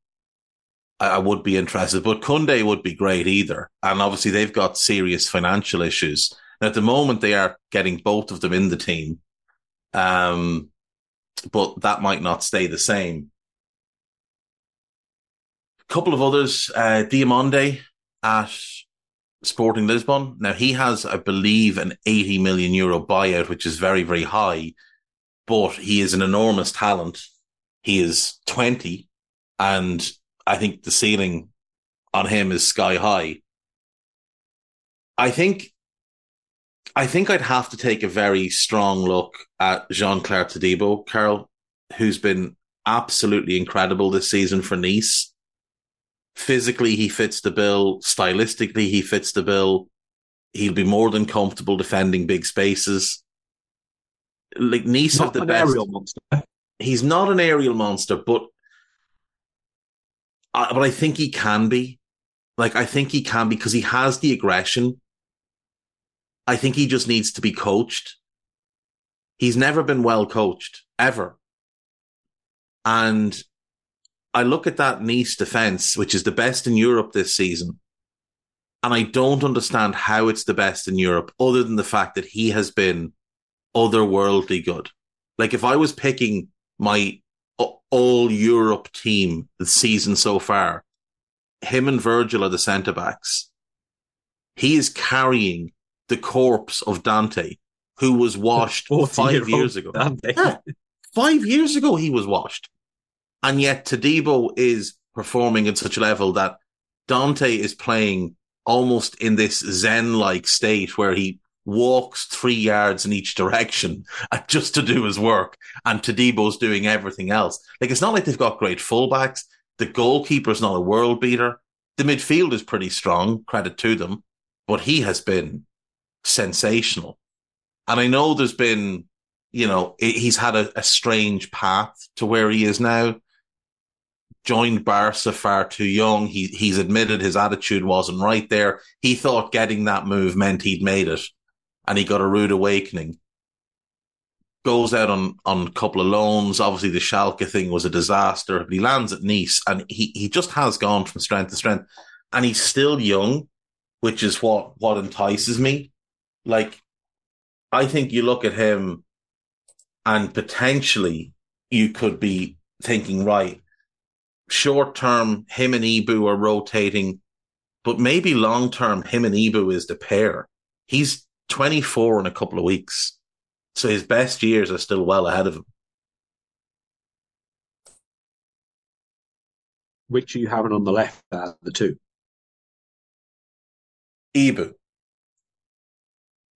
[1.07, 5.29] I would be interested, but Koundé would be great either, and obviously they've got serious
[5.29, 6.33] financial issues.
[6.61, 9.19] At the moment, they are getting both of them in the team.
[9.93, 10.69] Um,
[11.51, 13.31] but that might not stay the same.
[15.81, 17.03] A couple of others, uh,
[18.23, 18.57] at
[19.43, 20.37] Sporting Lisbon.
[20.39, 24.73] Now he has, I believe, an 80 million euro buyout, which is very, very high,
[25.45, 27.19] but he is an enormous talent.
[27.81, 29.09] He is 20
[29.59, 30.09] and
[30.45, 31.49] I think the ceiling
[32.13, 33.41] on him is sky high.
[35.17, 35.73] I think
[36.95, 41.49] I think I'd have to take a very strong look at Jean Clair Todibo, Carol,
[41.97, 45.33] who's been absolutely incredible this season for Nice.
[46.35, 47.99] Physically, he fits the bill.
[48.01, 49.87] Stylistically, he fits the bill.
[50.53, 53.23] He'll be more than comfortable defending big spaces.
[54.55, 55.69] Like Nice have the best.
[55.69, 56.19] aerial monster.
[56.77, 58.47] He's not an aerial monster, but
[60.53, 61.99] I, but I think he can be.
[62.57, 65.01] Like I think he can because he has the aggression.
[66.45, 68.17] I think he just needs to be coached.
[69.37, 71.37] He's never been well coached ever.
[72.85, 73.41] And
[74.33, 77.79] I look at that Nice defense, which is the best in Europe this season.
[78.83, 82.25] And I don't understand how it's the best in Europe other than the fact that
[82.25, 83.13] he has been
[83.75, 84.89] otherworldly good.
[85.37, 87.21] Like if I was picking my
[87.57, 90.83] all Europe team the season so far,
[91.61, 93.49] him and Virgil are the centre backs.
[94.55, 95.71] He is carrying
[96.09, 97.57] the corpse of Dante,
[97.99, 99.91] who was washed five years ago.
[100.35, 100.57] Yeah,
[101.13, 102.69] five years ago he was washed.
[103.41, 106.57] And yet Todibo is performing at such a level that
[107.07, 108.35] Dante is playing
[108.65, 114.39] almost in this Zen like state where he walks three yards in each direction uh,
[114.47, 117.59] just to do his work, and Todibo's doing everything else.
[117.79, 119.43] Like it's not like they've got great fullbacks.
[119.77, 121.59] The goalkeeper's not a world beater.
[121.97, 124.23] The midfield is pretty strong, credit to them,
[124.67, 125.65] but he has been
[126.23, 127.19] sensational.
[127.87, 129.05] And I know there's been,
[129.51, 133.17] you know, he's had a, a strange path to where he is now.
[134.45, 136.27] Joined Barca far too young.
[136.27, 138.81] He he's admitted his attitude wasn't right there.
[139.01, 141.21] He thought getting that move meant he'd made it,
[141.87, 143.19] and he got a rude awakening.
[144.65, 146.59] Goes out on on a couple of loans.
[146.59, 150.29] Obviously, the Schalke thing was a disaster, but he lands at Nice, and he he
[150.29, 151.85] just has gone from strength to strength,
[152.31, 153.49] and he's still young,
[153.99, 155.91] which is what what entices me.
[156.45, 156.79] Like
[157.73, 159.03] I think you look at him
[160.05, 161.33] and potentially
[161.71, 163.61] you could be thinking, right,
[164.47, 167.19] short term, him and Ibou are rotating,
[167.83, 170.47] but maybe long term, him and Ibou is the pair.
[170.87, 173.19] He's 24 in a couple of weeks.
[173.75, 175.65] So his best years are still well ahead of him.
[180.07, 181.97] Which are you having on the left out of the two?
[184.35, 184.73] Ibou.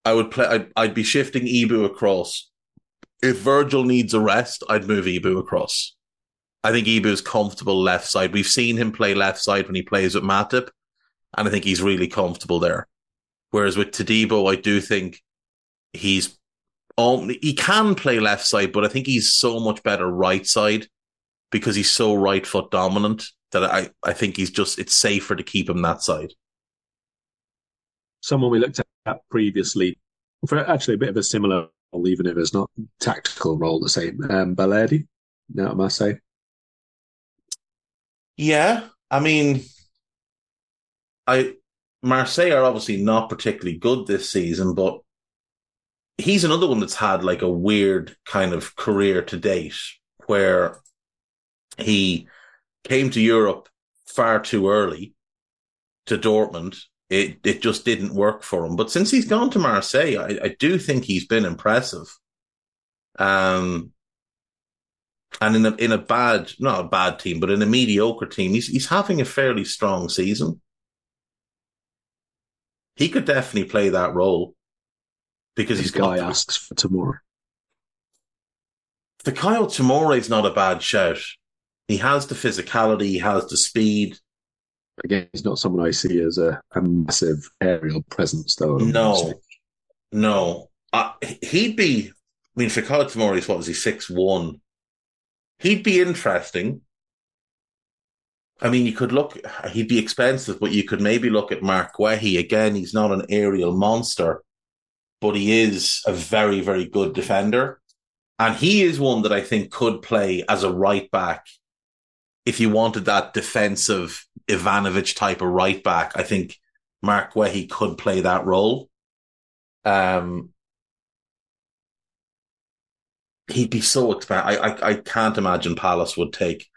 [0.06, 0.46] I would play.
[0.46, 2.50] I'd, I'd be shifting Ibou across.
[3.22, 5.94] If Virgil needs a rest, I'd move Ibou across.
[6.64, 8.32] I think Ibou's comfortable left side.
[8.32, 10.70] We've seen him play left side when he plays with Matip,
[11.36, 12.88] and I think he's really comfortable there.
[13.56, 15.22] Whereas with Todibo, I do think
[15.94, 16.38] he's
[16.98, 20.88] only he can play left side, but I think he's so much better right side
[21.50, 25.42] because he's so right foot dominant that I, I think he's just it's safer to
[25.42, 26.34] keep him that side.
[28.20, 29.98] Someone we looked at previously
[30.46, 33.88] for actually a bit of a similar role, even if it's not tactical role the
[33.88, 34.22] same.
[34.28, 35.06] Um, Balerdi,
[35.54, 36.18] now at Marseille.
[38.36, 39.62] Yeah, I mean,
[41.26, 41.54] I
[42.02, 45.00] Marseille are obviously not particularly good this season, but
[46.18, 49.76] he's another one that's had like a weird kind of career to date
[50.26, 50.80] where
[51.78, 52.28] he
[52.84, 53.68] came to Europe
[54.06, 55.14] far too early
[56.06, 56.78] to Dortmund
[57.08, 58.76] it it just didn't work for him.
[58.76, 62.06] But since he's gone to Marseille, I, I do think he's been impressive.
[63.18, 63.92] Um,
[65.40, 68.52] and in a in a bad, not a bad team, but in a mediocre team,
[68.52, 70.60] he's he's having a fairly strong season.
[72.96, 74.54] He could definitely play that role
[75.54, 77.18] because this he's guy got asks for Tomori.
[79.24, 81.18] The Kyle Tomori is not a bad shout.
[81.88, 84.16] He has the physicality, he has the speed.
[85.04, 88.78] Again, he's not someone I see as a, a massive aerial presence, though.
[88.78, 89.34] No,
[90.10, 90.70] no.
[90.92, 92.10] Uh, he'd be.
[92.56, 94.60] I mean, Fikayo Tomori is what was he six one?
[95.58, 96.80] He'd be interesting.
[98.60, 99.38] I mean, you could look.
[99.70, 102.74] He'd be expensive, but you could maybe look at Marc Guehi again.
[102.74, 104.42] He's not an aerial monster,
[105.20, 107.80] but he is a very, very good defender,
[108.38, 111.46] and he is one that I think could play as a right back
[112.46, 116.56] if you wanted that defensive Ivanovic type of right back, I think
[117.02, 118.88] Marc Guehi could play that role.
[119.84, 120.50] Um,
[123.48, 124.46] he'd be so expensive.
[124.46, 126.68] I, I I can't imagine Palace would take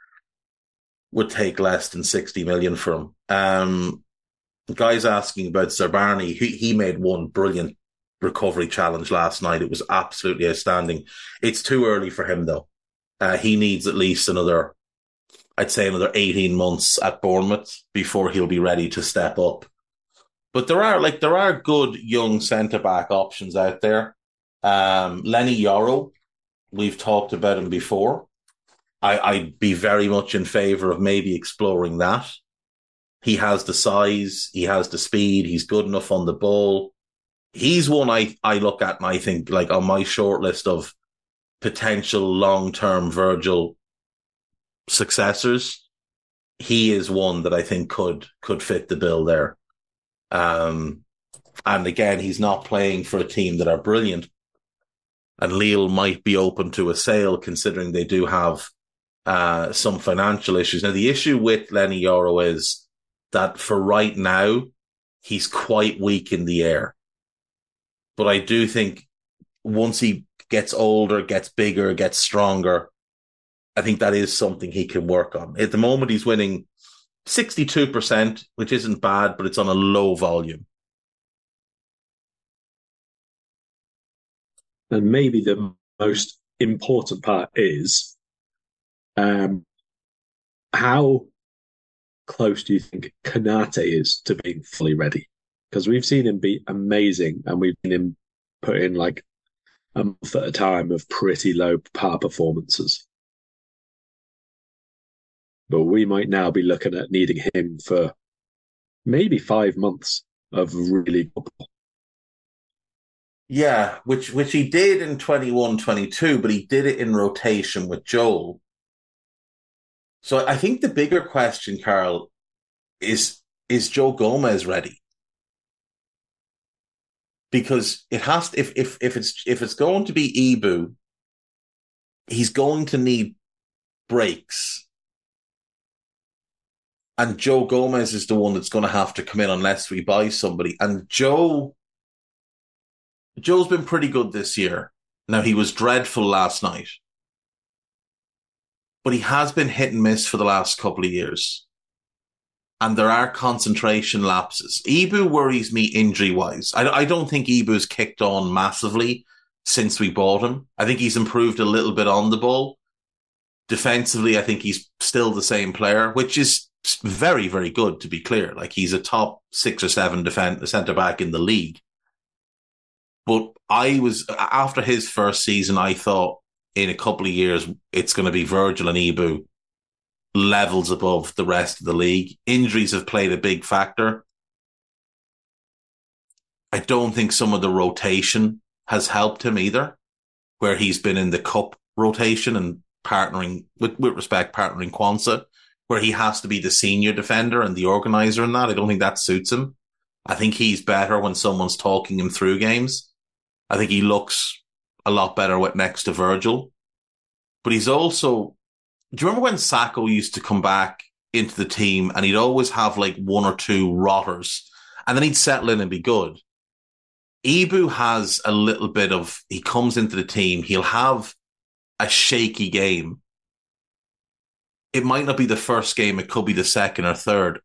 [1.12, 3.16] would take less than sixty million from.
[3.30, 4.04] Um,
[4.74, 6.36] guys asking about Zabarnyi.
[6.36, 7.78] He he made one brilliant
[8.22, 9.62] recovery challenge last night.
[9.62, 11.06] It was absolutely outstanding.
[11.42, 12.68] It's too early for him though.
[13.20, 14.76] Uh, he needs at least another
[15.60, 19.66] I'd say another 18 months at Bournemouth before he'll be ready to step up.
[20.54, 24.16] But there are like there are good young centre back options out there.
[24.64, 26.12] Um, Leny Yoro,
[26.72, 28.29] we've talked about him before.
[29.02, 32.30] I, I'd be very much in favour of maybe exploring that.
[33.22, 36.94] He has the size, he has the speed, he's good enough on the ball.
[37.54, 40.94] He's one I, I look at and I think like on my short list of
[41.62, 43.76] potential long term Virgil
[44.88, 45.86] successors,
[46.60, 49.58] he is one that I think could could fit the bill there.
[50.32, 51.04] Um,
[51.66, 54.30] and again, he's not playing for a team that are brilliant.
[55.42, 58.70] And Lille might be open to a sale considering they do have
[59.26, 60.84] uh, some financial issues.
[60.84, 62.88] Now, the issue with Leny Yoro is
[63.32, 64.64] that for right now,
[65.22, 66.96] he's quite weak in the air.
[68.18, 69.08] But I do think
[69.64, 72.90] once he gets older, gets bigger, gets stronger,
[73.76, 75.60] I think that is something he can work on.
[75.60, 76.66] At the moment, he's winning
[77.28, 80.66] 62%, which isn't bad, but it's on a low volume.
[84.92, 88.18] And maybe the most important part is
[89.20, 89.66] um,
[90.74, 91.26] how
[92.26, 95.28] close do you think Konate is to being fully ready?
[95.70, 98.16] Because we've seen him be amazing and we've seen him
[98.62, 99.24] put in like
[99.96, 103.06] a month at a time of pretty low par performances.
[105.70, 108.14] But we might now be looking at needing him for
[109.06, 111.68] maybe five months of really good.
[113.50, 118.06] Yeah, which which he did in 21, 22, but he did it in rotation with
[118.06, 118.62] Joel.
[120.22, 122.30] So I think the bigger question, Karl,
[123.00, 123.40] is
[123.70, 125.02] is Joe Gomez ready?
[127.52, 130.94] Because it has to, if if if it's if it's going to be Ibou,
[132.28, 133.36] he's going to need
[134.08, 134.88] breaks.
[137.18, 140.02] And Joe Gomez is the one that's going to have to come in unless we
[140.02, 140.78] buy somebody.
[140.80, 141.76] And Joe
[143.40, 144.92] Joe's been pretty good this year.
[145.28, 146.90] Now he was dreadful last night.
[149.04, 151.66] But he has been hit and miss for the last couple of years.
[152.82, 154.82] And there are concentration lapses.
[154.88, 156.74] Ibou worries me injury wise.
[156.74, 159.26] I, I don't think Ibou's kicked on massively
[159.66, 160.68] since we bought him.
[160.78, 162.78] I think he's improved a little bit on the ball.
[163.68, 166.70] Defensively, I think he's still the same player, which is
[167.04, 168.54] very, very good to be clear.
[168.56, 171.80] Like he's a top six or seven defend centre back in the league.
[173.26, 176.40] But I was after his first season, I thought
[176.76, 179.46] in a couple of years it's going to be Virgil and Ibou
[180.36, 182.38] levels above the rest of the league.
[182.46, 184.26] Injuries have played a big factor.
[186.72, 189.98] I don't think some of the rotation has helped him either,
[190.60, 195.46] where he's been in the cup rotation and partnering with, with respect, partnering Quansah,
[195.88, 198.70] where he has to be the senior defender and the organizer in that.
[198.70, 199.76] I don't think that suits him.
[200.26, 203.12] I think he's better when someone's talking him through games.
[203.70, 204.59] I think he looks
[205.06, 206.72] a lot better with next to Virgil.
[207.64, 208.56] But he's also
[209.14, 212.70] do you remember when Sakho used to come back into the team and he'd always
[212.72, 214.70] have like one or two rotters
[215.08, 216.38] and then he'd settle in and be good?
[217.44, 221.34] Ibou has a little bit of, he comes into the team, he'll have
[222.00, 223.22] a shaky game.
[224.94, 227.62] It might not be the first game, it could be the second or third,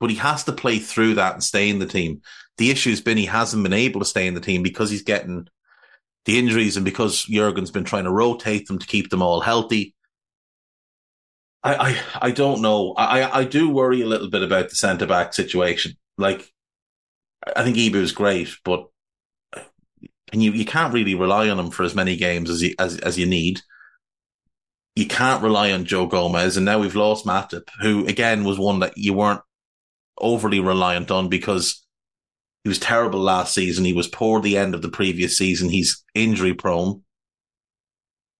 [0.00, 2.22] but he has to play through that and stay in the team.
[2.56, 5.48] The issue's been he hasn't been able to stay in the team because he's getting
[6.28, 9.94] the injuries and because Jurgen's been trying to rotate them to keep them all healthy.
[11.64, 12.92] I, I, I don't know.
[12.98, 15.92] I, I do worry a little bit about the centre back situation.
[16.18, 16.52] Like,
[17.56, 18.88] I think is great, but
[20.30, 22.98] and you, you can't really rely on him for as many games as you, as,
[22.98, 23.62] as you need.
[24.96, 28.80] You can't rely on Joe Gomez, and now we've lost Matip, who again was one
[28.80, 29.40] that you weren't
[30.18, 31.86] overly reliant on because
[32.68, 33.84] he was terrible last season.
[33.84, 35.68] He was poor the end of the previous season.
[35.68, 37.02] He's injury prone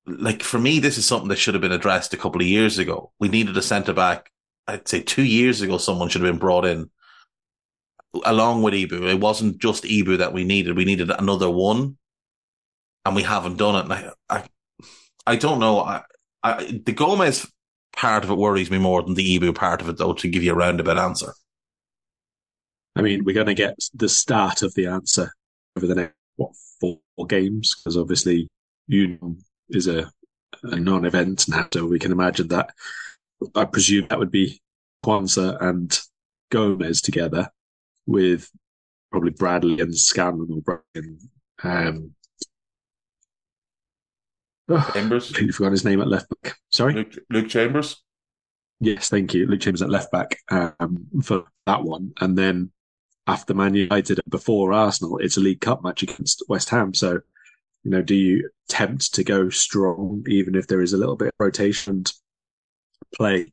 [0.09, 2.79] like for me, this is something that should have been addressed a couple of years
[2.79, 3.13] ago.
[3.21, 4.31] We needed a centre back.
[4.67, 6.91] I'd say two years ago, someone should have been brought in
[8.25, 9.09] along with Ibou.
[9.09, 10.77] It wasn't just Ibou that we needed.
[10.77, 11.97] We needed another one,
[13.05, 13.85] and we haven't done it.
[13.85, 14.45] And I, I,
[15.27, 15.81] I don't know.
[15.81, 16.03] I,
[16.43, 17.51] I, the Gomez
[17.95, 20.15] part of it worries me more than the Ibou part of it, though.
[20.15, 21.33] To give you a roundabout answer.
[22.99, 25.33] I mean, we're going to get the start of the answer
[25.77, 28.49] over the next what four games because obviously
[28.89, 29.37] you
[29.71, 30.11] is a,
[30.65, 32.71] a non-event now, so we can imagine that.
[33.55, 34.61] I presume that would be
[35.05, 35.97] Quansah and
[36.51, 37.49] Gomez together
[38.07, 38.51] with
[39.13, 41.19] probably Bradley and Scanlon or Brian.
[41.63, 42.15] Um,
[44.69, 45.33] oh, Chambers.
[45.37, 46.57] I forgot his name at left back.
[46.71, 48.03] Sorry, Luke, Luke Chambers.
[48.81, 49.47] Yes, thank you.
[49.47, 52.73] Luke Chambers at left back um, for that one, and then
[53.29, 56.95] after Man United before Arsenal, it's a League Cup match against West Ham.
[56.95, 57.21] So
[57.85, 61.29] you know, do you attempt to go strong, even if there is a little bit
[61.29, 62.05] of rotation
[63.15, 63.53] play?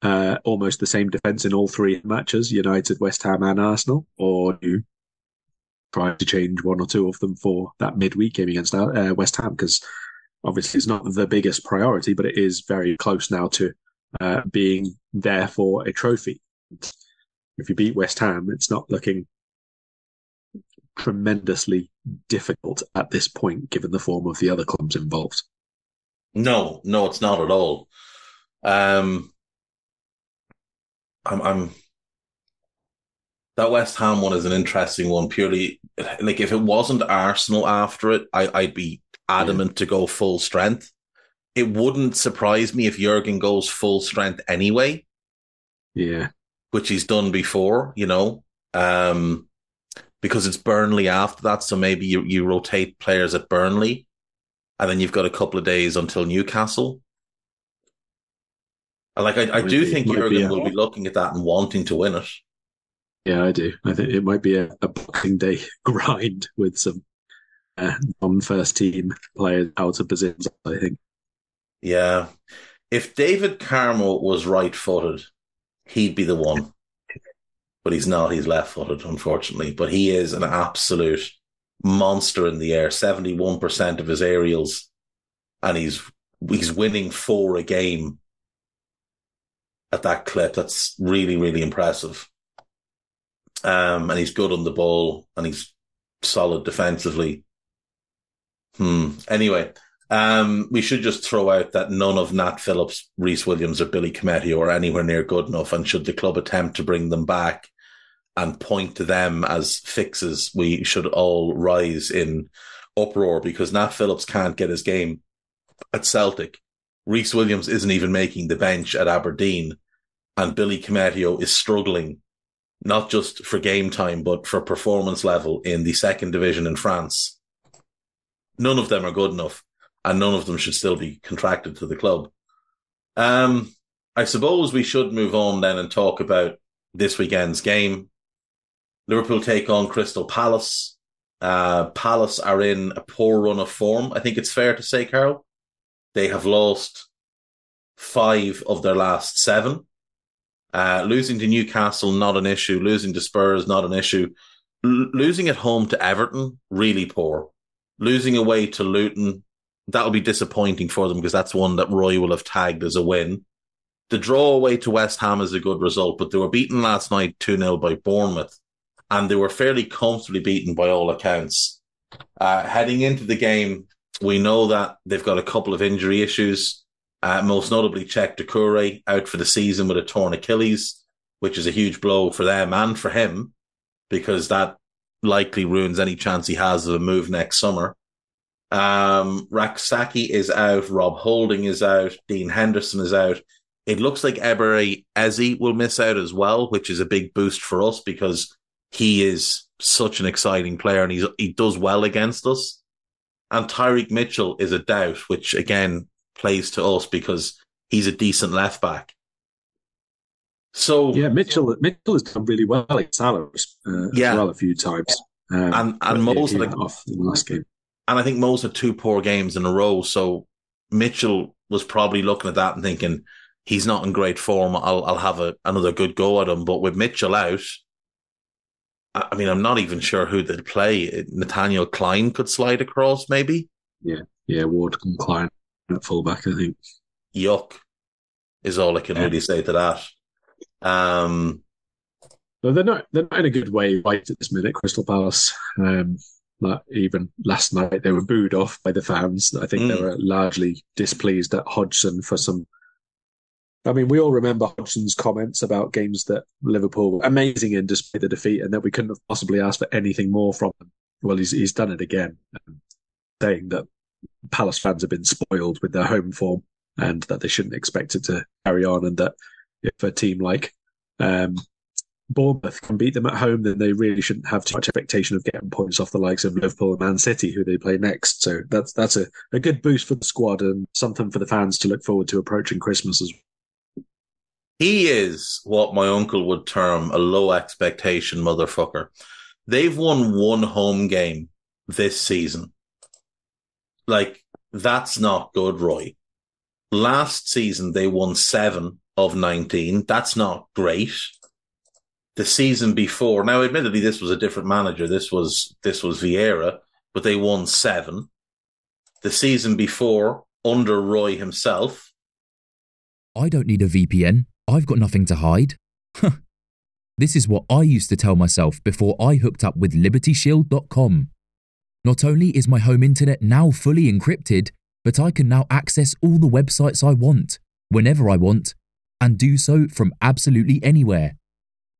[0.00, 4.52] Uh, almost the same defense in all three matches, United, West Ham, and Arsenal, or
[4.52, 4.82] do you
[5.92, 9.36] try to change one or two of them for that midweek game against uh, West
[9.36, 9.50] Ham?
[9.50, 9.84] Because
[10.44, 13.72] obviously it's not the biggest priority, but it is very close now to
[14.20, 16.40] uh, being there for a trophy.
[17.58, 19.26] If you beat West Ham, it's not looking
[20.96, 21.90] tremendously
[22.28, 25.42] difficult at this point, given the form of the other clubs involved.
[26.34, 27.88] No, no, it's not at all.
[28.62, 29.32] Um,
[31.24, 31.70] I'm, I'm
[33.56, 35.28] that West Ham one is an interesting one.
[35.28, 35.80] Purely,
[36.20, 39.76] like if it wasn't Arsenal after it, I, I'd be adamant yeah.
[39.76, 40.92] to go full strength.
[41.54, 45.04] It wouldn't surprise me if Jurgen goes full strength anyway.
[45.94, 46.28] Yeah,
[46.70, 47.92] which he's done before.
[47.96, 48.44] You know,
[48.74, 49.48] um,
[50.20, 51.62] because it's Burnley after that.
[51.62, 54.06] So maybe you, you rotate players at Burnley
[54.78, 57.00] and then you've got a couple of days until Newcastle.
[59.16, 61.96] And like, I, I do think Jurgen will be looking at that and wanting to
[61.96, 62.28] win it.
[63.24, 63.72] Yeah, I do.
[63.84, 67.04] I think it might be a, a Boxing Day grind with some
[67.76, 70.46] uh, non-first team players out of positions.
[70.64, 70.98] I think.
[71.82, 72.28] Yeah,
[72.90, 75.24] if David Carmo was right-footed,
[75.88, 76.72] he'd be the one.
[77.84, 78.32] But he's not.
[78.32, 79.72] He's left-footed, unfortunately.
[79.72, 81.30] But he is an absolute
[81.82, 82.90] monster in the air.
[82.90, 84.90] Seventy-one percent of his aerials,
[85.62, 86.02] and he's
[86.46, 88.18] he's winning four a game
[89.90, 90.54] at that clip.
[90.54, 92.28] That's really really impressive.
[93.64, 95.72] Um, and he's good on the ball, and he's
[96.22, 97.44] solid defensively.
[98.76, 99.12] Hmm.
[99.28, 99.72] Anyway,
[100.10, 104.10] um, we should just throw out that none of Nat Phillips, Rhys Williams, or Billy
[104.10, 105.72] Koumetio are anywhere near good enough.
[105.72, 107.68] And should the club attempt to bring them back
[108.36, 112.48] and point to them as fixes, we should all rise in
[112.96, 115.20] uproar because Nat Phillips can't get his game
[115.92, 116.58] at Celtic.
[117.04, 119.76] Rhys Williams isn't even making the bench at Aberdeen.
[120.38, 122.18] And Billy Koumetio is struggling,
[122.82, 127.38] not just for game time, but for performance level in the second division in France.
[128.56, 129.64] None of them are good enough
[130.04, 132.30] and none of them should still be contracted to the club.
[133.16, 133.72] Um,
[134.16, 136.58] I suppose we should move on then and talk about
[136.94, 138.08] this weekend's game.
[139.06, 140.96] Liverpool take on Crystal Palace.
[141.40, 144.12] Uh, Palace are in a poor run of form.
[144.12, 145.44] I think it's fair to say, Karl.
[146.14, 147.08] They have lost
[147.96, 149.86] five of their last seven.
[150.72, 152.80] Uh, losing to Newcastle, not an issue.
[152.80, 154.30] Losing to Spurs, not an issue.
[154.84, 157.50] L- losing at home to Everton, really poor.
[157.98, 159.42] Losing away to Luton,
[159.88, 163.02] that'll be disappointing for them because that's one that Roy will have tagged as a
[163.02, 163.44] win.
[164.10, 167.10] The draw away to West Ham is a good result, but they were beaten last
[167.10, 168.58] night 2 0 by Bournemouth,
[169.10, 171.80] and they were fairly comfortably beaten by all accounts.
[172.40, 173.86] Uh, heading into the game,
[174.22, 176.84] we know that they've got a couple of injury issues,
[177.22, 181.04] uh, most notably Cheick Doucouré out for the season with a torn Achilles,
[181.40, 183.52] which is a huge blow for them and for him
[184.08, 184.76] because that
[185.22, 187.96] likely ruins any chance he has of a move next summer.
[188.70, 190.88] Um, Rak-Sakyi is out.
[190.90, 192.16] Rob Holding is out.
[192.28, 193.40] Dean Henderson is out.
[193.86, 197.62] It looks like Eberechi Eze will miss out as well, which is a big boost
[197.62, 198.54] for us because
[198.90, 202.82] he is such an exciting player and he's, he does well against us.
[203.50, 207.58] And Tyrick Mitchell is a doubt, which again plays to us because
[207.88, 209.14] he's a decent left back.
[210.74, 214.32] So yeah, Mitchell Mitchell has done really well at salaries uh, yeah.
[214.32, 215.16] as well a few times.
[215.50, 217.64] Um, and and Mo's had off in the last game.
[218.08, 220.02] And I think Mo's had two poor games in a row.
[220.02, 220.46] So
[220.90, 223.24] Mitchell was probably looking at that and thinking,
[223.64, 224.74] he's not in great form.
[224.74, 226.64] I'll I'll have a, another good go at him.
[226.64, 227.60] But with Mitchell out,
[229.14, 231.24] I mean, I'm not even sure who they'd play.
[231.28, 233.68] Nathaniel Clyne could slide across, maybe.
[234.02, 235.50] Yeah, yeah, Ward and Clyne
[235.90, 236.76] at fullback, I think.
[237.36, 237.74] Yuck,
[238.64, 239.24] is all I can yeah.
[239.24, 240.06] really say to that.
[240.80, 241.62] Um,
[242.62, 244.74] but they're not they're not in a good way right at this minute.
[244.74, 245.54] Crystal Palace.
[245.78, 246.16] Um,
[246.60, 249.54] like even last night, they were booed off by the fans.
[249.54, 249.88] I think mm.
[249.88, 252.66] they were largely displeased at Hodgson for some.
[253.84, 258.22] I mean, we all remember Hodgson's comments about games that Liverpool were amazing in despite
[258.22, 260.90] the defeat, and that we couldn't have possibly asked for anything more from them.
[261.22, 262.38] Well, he's he's done it again,
[263.40, 263.86] saying that
[264.50, 266.62] Palace fans have been spoiled with their home form
[266.96, 269.34] and that they shouldn't expect it to carry on, and that
[269.82, 270.74] if a team like
[271.20, 271.56] um,
[272.30, 275.44] Bournemouth can beat them at home, then they really shouldn't have too much expectation of
[275.44, 278.42] getting points off the likes of Liverpool and Man City, who they play next.
[278.42, 281.78] So that's that's a, a good boost for the squad and something for the fans
[281.78, 284.04] to look forward to approaching Christmas as well.
[284.78, 289.08] He is what my uncle would term a low expectation motherfucker.
[289.66, 291.48] They've won one home game
[291.88, 292.72] this season.
[294.06, 296.14] Like, that's not good, Roy.
[296.92, 300.04] Last season, they won seven of 19.
[300.06, 301.12] That's not great
[302.38, 303.42] the season before.
[303.44, 305.08] Now, admittedly, this was a different manager.
[305.08, 306.78] This was this was Vieira,
[307.12, 308.28] but they won seven.
[309.22, 312.12] The season before, under Roy himself.
[313.36, 314.46] I don't need a VPN.
[314.68, 315.74] I've got nothing to hide.
[317.18, 321.30] this is what I used to tell myself before I hooked up with LibertyShield.com.
[322.04, 324.70] Not only is my home internet now fully encrypted,
[325.04, 327.58] but I can now access all the websites I want,
[327.88, 328.74] whenever I want,
[329.20, 331.34] and do so from absolutely anywhere.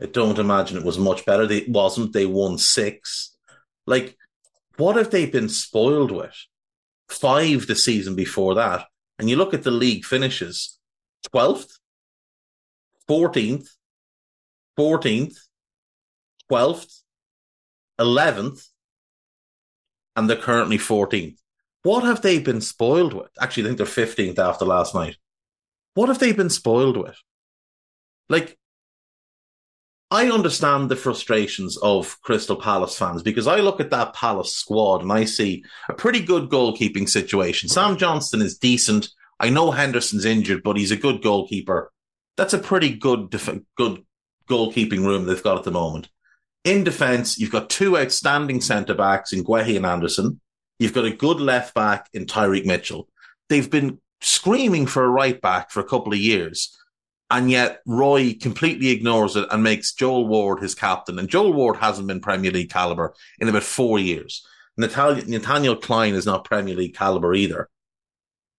[0.00, 1.50] I don't imagine it was much better.
[1.50, 2.12] It wasn't.
[2.12, 3.36] They won six.
[3.86, 4.16] Like,
[4.76, 6.34] what have they been spoiled with?
[7.08, 8.86] Five the season before that.
[9.18, 10.78] And you look at the league finishes
[11.32, 11.78] 12th,
[13.08, 13.68] 14th,
[14.78, 15.36] 14th,
[16.50, 17.00] 12th,
[17.98, 18.66] 11th,
[20.14, 21.38] and they're currently 14th.
[21.82, 23.30] What have they been spoiled with?
[23.40, 25.16] Actually, I think they're 15th after last night.
[25.94, 27.16] What have they been spoiled with?
[28.28, 28.58] Like,
[30.10, 35.02] I understand the frustrations of Crystal Palace fans because I look at that Palace squad
[35.02, 37.68] and I see a pretty good goalkeeping situation.
[37.68, 39.08] Sam Johnstone is decent.
[39.40, 41.92] I know Henderson's injured, but he's a good goalkeeper.
[42.36, 44.04] That's a pretty good, def- good
[44.48, 46.08] goalkeeping room they've got at the moment.
[46.64, 50.40] In defence, you've got two outstanding centre backs in Guehi and Anderson.
[50.78, 53.08] You've got a good left back in Tyrick Mitchell.
[53.48, 56.76] They've been screaming for a right back for a couple of years.
[57.30, 61.18] And yet Roy completely ignores it and makes Joel Ward his captain.
[61.18, 64.46] And Joel Ward hasn't been Premier League caliber in about four years.
[64.76, 67.68] Nathaniel, Nathaniel Clyne is not Premier League caliber either.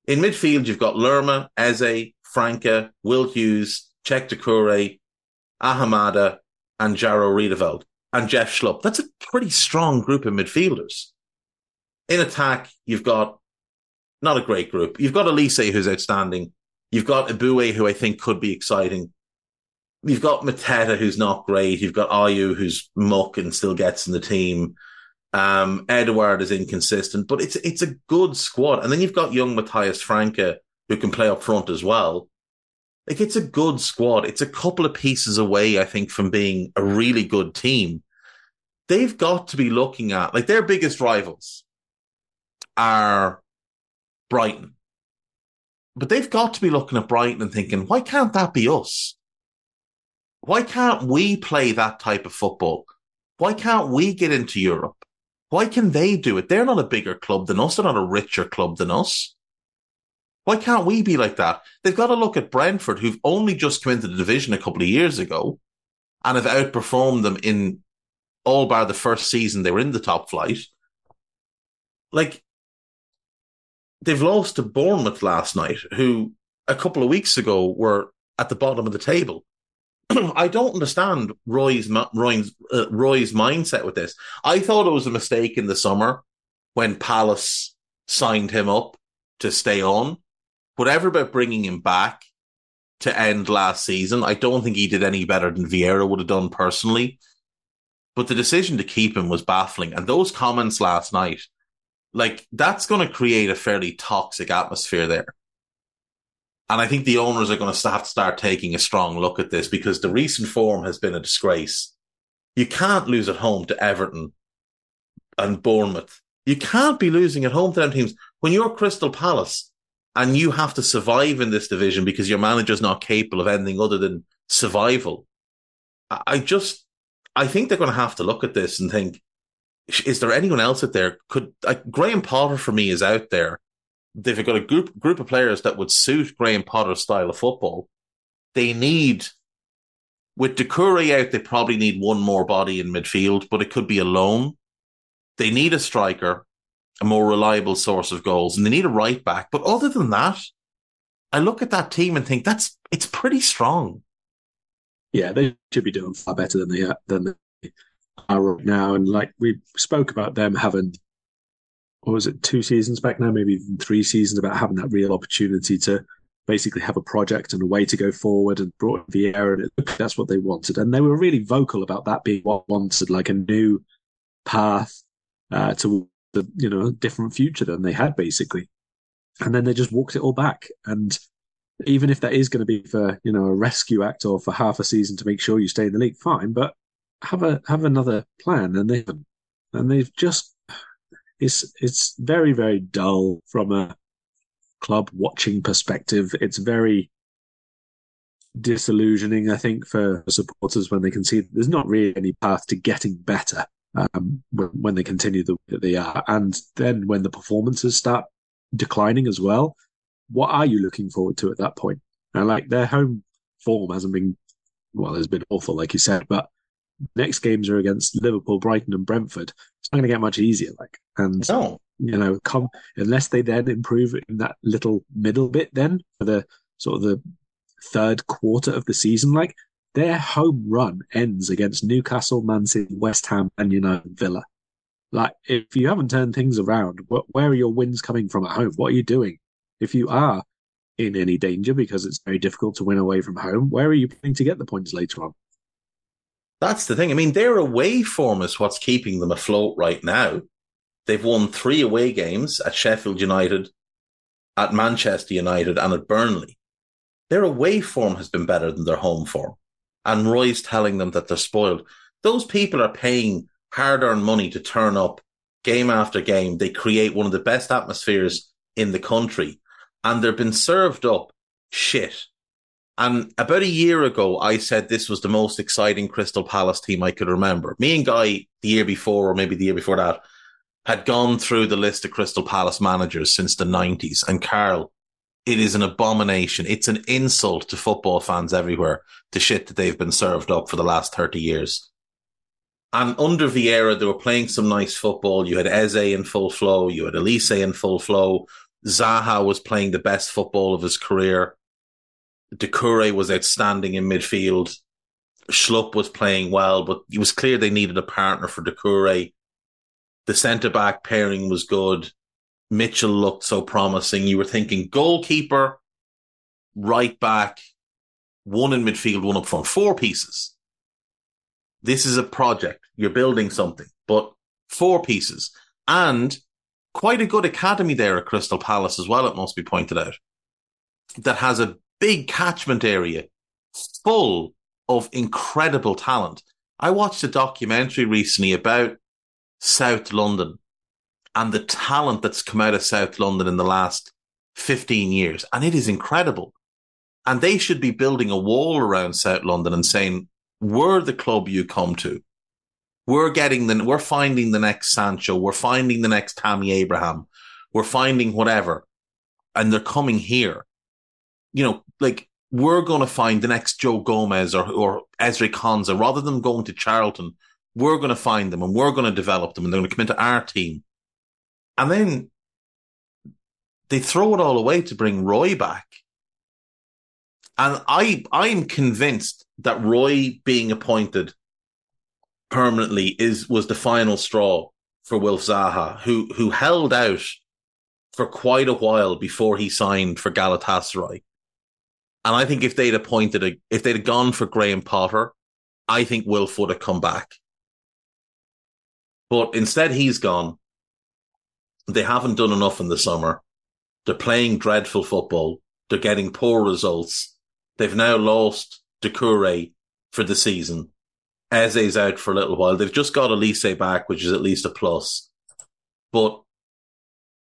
[0.06, 5.00] In midfield, you've got Lerma, Eze, Franca, Will Hughes, Cheick Doucouré,
[5.62, 6.38] Ahamada,
[6.80, 8.82] and Jairo Riedewald and Jeff Schlupp.
[8.82, 11.08] That's a pretty strong group of midfielders.
[12.10, 13.40] In attack, you've got
[14.22, 15.00] not a great group.
[15.00, 16.54] You've got Olise, who's outstanding.
[16.92, 19.12] You've got Ebiowei, who I think could be exciting.
[20.04, 21.80] You've got Mateta, who's not great.
[21.80, 24.76] You've got Ayew, who's muck and still gets in the team.
[25.34, 28.84] Um, Edouard is inconsistent, but it's it's a good squad.
[28.84, 30.58] And then you've got young Matheus Franca,
[30.88, 32.30] who can play up front as well.
[33.10, 34.26] Like it's a good squad.
[34.26, 38.04] It's a couple of pieces away, I think, from being a really good team.
[38.88, 41.66] They've got to be looking at like their biggest rivals
[42.78, 43.42] are
[44.30, 44.77] Brighton.
[45.98, 49.16] But they've got to be looking at Brighton and thinking, why can't that be us?
[50.42, 52.86] Why can't we play that type of football?
[53.40, 55.04] Why can't we get into Europe?
[55.50, 56.50] Why can they do it?
[56.50, 57.76] They're not a bigger club than us.
[57.76, 59.36] They're not a richer club than us.
[60.44, 61.62] Why can't we be like that?
[61.84, 64.84] They've got to look at Brentford, who've only just come into the division a couple
[64.84, 65.60] of years ago
[66.24, 67.80] and have outperformed them in
[68.46, 70.60] all bar the first season they were in the top flight.
[72.12, 72.44] Like,
[74.02, 76.34] they've lost to Bournemouth last night, who
[76.68, 79.44] a couple of weeks ago were at the bottom of the table.
[80.10, 84.16] I don't understand Roy's, Roy's, uh, Roy's mindset with this.
[84.44, 86.22] I thought it was a mistake in the summer
[86.74, 87.76] when Palace
[88.08, 88.98] signed him up
[89.40, 90.18] to stay on
[90.78, 92.24] whatever about bringing him back
[93.02, 96.28] to end last season, I don't think he did any better than Vieira would have
[96.28, 97.20] done personally.
[98.16, 99.94] But the decision to keep him was baffling.
[99.94, 101.42] And those comments last night,
[102.18, 105.36] like, that's going to create a fairly toxic atmosphere there.
[106.68, 109.40] And I think the owners are going to have to start taking a strong look
[109.40, 111.94] at this because the recent form has been a disgrace.
[112.56, 114.34] You can't lose at home to Everton
[115.38, 116.20] and Bournemouth.
[116.48, 119.72] You can't be losing at home to them teams when you're Crystal Palace
[120.16, 123.80] and you have to survive in this division because your manager's not capable of anything
[123.80, 125.28] other than survival.
[126.10, 126.84] I just,
[127.36, 129.22] I think they're going to have to look at this and think,
[130.06, 131.18] is there anyone else out there?
[131.30, 133.60] Could like Graham Potter for me is out there.
[134.16, 137.88] They've got a group group of players that would suit Graham Potter's style of football.
[138.54, 139.28] They need
[140.36, 143.98] with Doucouré out, they probably need one more body in midfield, but it could be
[143.98, 144.56] alone.
[145.38, 146.46] They need a striker
[147.02, 149.50] a more reliable source of goals, and they need a right back.
[149.52, 150.40] But other than that,
[151.32, 154.04] I look at that team and think that's it's pretty strong.
[155.14, 157.36] Yeah, they should be doing far better than they are, than
[158.30, 158.96] are right now.
[158.96, 160.94] And like we spoke about them having,
[162.02, 165.14] what was it, two seasons back now, maybe even three seasons, about having that real
[165.14, 166.04] opportunity to
[166.46, 169.66] basically have a project and a way to go forward and brought the air and
[169.78, 170.78] it, that's what they wanted.
[170.78, 173.84] And they were really vocal about that being what wanted, like a new
[174.46, 175.04] path
[175.52, 178.70] uh, to the you know different future than they had basically,
[179.42, 180.68] and then they just walked it all back.
[180.86, 181.18] And
[181.86, 184.54] even if that is going to be for you know a rescue act or for
[184.54, 186.54] half a season to make sure you stay in the league, fine.
[186.54, 186.74] But
[187.24, 189.06] have a have another plan, and they
[189.74, 190.56] and they've just
[191.40, 193.96] it's it's very very dull from a
[194.80, 196.34] club watching perspective.
[196.42, 197.10] It's very
[198.60, 202.76] disillusioning, I think, for supporters when they can see there's not really any path to
[202.76, 203.66] getting better
[203.96, 206.24] um, when, when, they continue the way that they are.
[206.28, 208.26] And then when the performances start
[208.76, 209.76] declining as well,
[210.30, 212.02] what are you looking forward to at that point?
[212.34, 213.24] And like their home
[213.64, 214.38] form hasn't been,
[214.94, 216.50] well, it's been awful, like you said, but
[217.16, 219.54] next games are against Liverpool, Brighton, and Brentford.
[219.80, 220.72] It's not going to get much easier.
[220.80, 221.80] Like, and no.
[222.00, 226.46] you know, come unless they then improve in that little middle bit, then for the
[226.78, 227.22] sort of the
[227.86, 229.56] third quarter of the season, like
[229.94, 234.44] their home run ends against Newcastle, Man City, West Ham, and United Villa.
[235.12, 238.74] Like, if you haven't turned things around, where are your wins coming from at home?
[238.76, 239.40] What are you doing?
[239.80, 240.44] If you are
[240.98, 244.08] in any danger because it's very difficult to win away from home, where are you
[244.08, 245.34] planning to get the points later on?
[246.60, 247.12] That's the thing.
[247.12, 250.42] I mean, their away form is what's keeping them afloat right now.
[251.06, 253.70] They've won three away games at Sheffield United,
[254.58, 256.58] at Manchester United, and at Burnley.
[257.30, 259.56] Their away form has been better than their home form.
[260.04, 261.88] And Roy's telling them that they're spoiled.
[262.24, 265.22] Those people are paying hard earned money to turn up
[265.64, 266.58] game after game.
[266.58, 269.60] They create one of the best atmospheres in the country.
[270.04, 271.32] And they've been served up
[271.72, 272.26] shit
[272.98, 277.04] and about a year ago, I said this was the most exciting Crystal Palace team
[277.04, 277.76] I could remember.
[277.80, 280.22] Me and Guy, the year before, or maybe the year before that,
[280.86, 284.28] had gone through the list of Crystal Palace managers since the 90s.
[284.28, 284.92] And Karl,
[285.46, 286.66] it is an abomination.
[286.68, 290.76] It's an insult to football fans everywhere, the shit that they've been served up for
[290.76, 291.92] the last 30 years.
[292.94, 295.48] And under Vieira, they were playing some nice football.
[295.48, 296.88] You had Eze in full flow.
[296.88, 298.48] You had Olise in full flow.
[298.88, 301.56] Zaha was playing the best football of his career.
[302.56, 304.78] Doucouré was outstanding in midfield.
[305.52, 309.34] Schlupp was playing well, but it was clear they needed a partner for Doucouré.
[310.26, 312.12] The centre back pairing was good.
[312.70, 314.28] Mitchell looked so promising.
[314.28, 315.80] You were thinking goalkeeper,
[316.76, 317.60] right back,
[318.44, 320.56] one in midfield, one up front, four pieces.
[321.82, 322.80] This is a project.
[322.96, 324.34] You're building something, but
[324.68, 325.52] four pieces
[325.88, 326.38] and
[326.94, 329.28] quite a good academy there at Crystal Palace as well.
[329.28, 330.16] It must be pointed out
[331.20, 333.26] that has a big catchment area
[334.04, 334.54] full
[334.88, 336.44] of incredible talent.
[336.80, 338.98] I watched a documentary recently about
[339.60, 340.60] South London
[341.36, 344.12] and the talent that's come out of South London in the last
[344.56, 345.46] 15 years.
[345.52, 346.54] And it is incredible.
[347.26, 350.30] And they should be building a wall around South London and saying,
[350.62, 352.24] we're the club you come to.
[353.06, 355.36] We're getting the, we're finding the next Sancho.
[355.36, 357.28] We're finding the next Tammy Abraham.
[357.74, 358.86] We're finding whatever.
[359.56, 360.66] And they're coming here
[361.58, 366.00] you know, like we're going to find the next Joe Gomez or, or Ezri Konsa
[366.00, 367.36] rather than going to Charlton.
[367.76, 369.96] We're going to find them and we're going to develop them and they're going to
[369.96, 370.84] come into our team.
[371.78, 372.32] And then
[373.90, 375.86] they throw it all away to bring Roy back.
[377.58, 381.34] And I, I'm convinced that Roy being appointed
[382.50, 384.70] permanently is, was the final straw
[385.04, 387.24] for Wilf Zaha, who, who held out
[388.14, 391.22] for quite a while before he signed for Galatasaray.
[392.26, 395.34] And I think if they'd appointed a, if they'd gone for Graham Potter,
[395.88, 397.36] I think Wilf would have come back.
[399.30, 400.58] But instead, he's gone.
[401.88, 403.42] They haven't done enough in the summer.
[404.06, 405.62] They're playing dreadful football.
[405.90, 407.36] They're getting poor results.
[407.78, 409.74] They've now lost Doucouré
[410.12, 410.90] for the season.
[411.52, 412.76] Eze's out for a little while.
[412.76, 415.30] They've just got Olise back, which is at least a plus.
[416.12, 416.42] But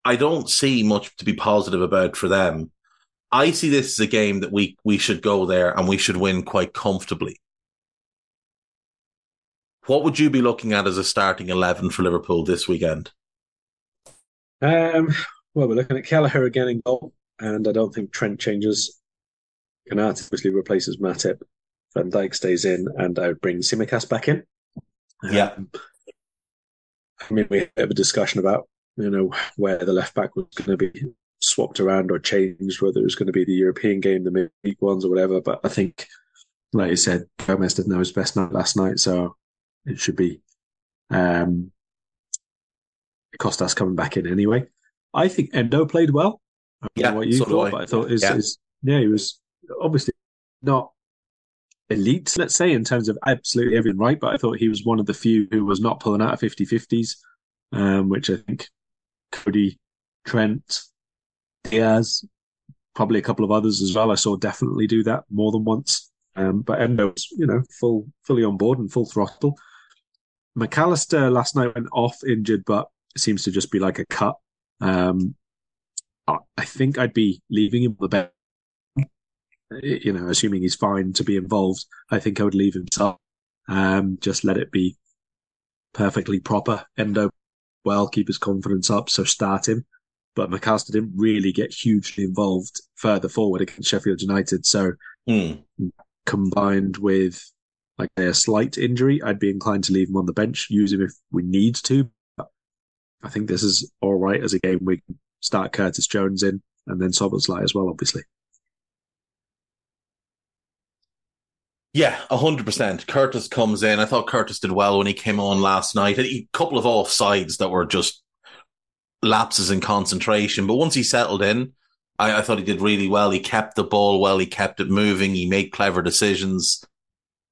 [0.06, 2.72] I don't see much to be positive about for them.
[3.32, 6.18] I see this as a game that we we should go there and we should
[6.18, 7.38] win quite comfortably.
[9.86, 13.12] What would you be looking at as a starting eleven for Liverpool this weekend?
[14.62, 15.14] Um,
[15.54, 19.00] well, we're looking at Kelleher again in goal, and I don't think Trent changes.
[19.90, 21.42] Konaté obviously replaces Matip.
[21.94, 24.44] Van Dijk stays in, and I would bring Tsimikas back in.
[25.24, 25.52] Yeah.
[25.58, 25.70] Um,
[27.20, 28.68] I mean, we have a discussion about
[28.98, 33.00] you know where the left back was going to be swapped around or changed, whether
[33.00, 35.42] it was going to be the European game, the midweek ones, or whatever.
[35.42, 36.08] But I think,
[36.74, 39.36] like you said, Gomez didn't know his best night last night, so
[39.86, 40.42] it should be
[41.10, 41.72] um,
[43.38, 44.66] Costas coming back in anyway.
[45.14, 46.42] I think Endo played well.
[46.82, 48.36] I yeah, what you thought, but I thought his, yeah.
[48.36, 49.40] his yeah, he was
[49.82, 50.14] obviously
[50.62, 50.92] not
[51.90, 54.20] elite, let's say, in terms of absolutely everything right.
[54.20, 56.40] But I thought he was one of the few who was not pulling out of
[56.40, 57.16] 50 50s,
[57.72, 58.68] um, which I think
[59.32, 59.80] Cody,
[60.26, 60.82] Trent,
[61.70, 62.26] Diaz,
[62.96, 64.12] probably a couple of others as well.
[64.12, 66.12] I saw definitely do that more than once.
[66.36, 69.58] Um, but Endo was, you know, full, fully on board and full throttle.
[70.58, 72.88] McAllister last night went off injured, but
[73.18, 74.36] seems to just be like a cut.
[74.82, 75.36] Um,
[76.28, 78.32] I think I'd be leaving him the best.
[79.82, 83.18] you know, assuming he's fine to be involved, I think I would leave him start.
[83.70, 84.98] Um, just let it be
[85.94, 86.86] perfectly proper.
[86.98, 87.30] Endo
[87.86, 89.86] well, keep his confidence up, so start him.
[90.38, 94.68] But McAllister didn't really get hugely involved further forward against Sheffield United.
[94.68, 94.92] So
[95.28, 95.64] Mm.
[96.28, 97.44] combined with
[97.98, 101.02] like a slight injury, I'd be inclined to leave him on the bench, use him
[101.02, 102.10] if we need to.
[102.38, 102.50] But
[103.24, 104.80] I think this is all right as a game.
[104.84, 108.22] We can start Curtis Jones in and then Szoboszlai as well, obviously.
[111.94, 113.08] Yeah, hundred percent.
[113.08, 114.00] Curtis comes in.
[114.00, 116.20] I thought Curtis did well when he came on last night.
[116.20, 118.22] A couple of offsides that were just
[119.22, 121.74] lapses in concentration, but once he settled in,
[122.20, 123.32] I, I, thought he did really well.
[123.32, 124.38] He kept the ball well.
[124.38, 125.34] He kept it moving.
[125.34, 126.84] He made clever decisions.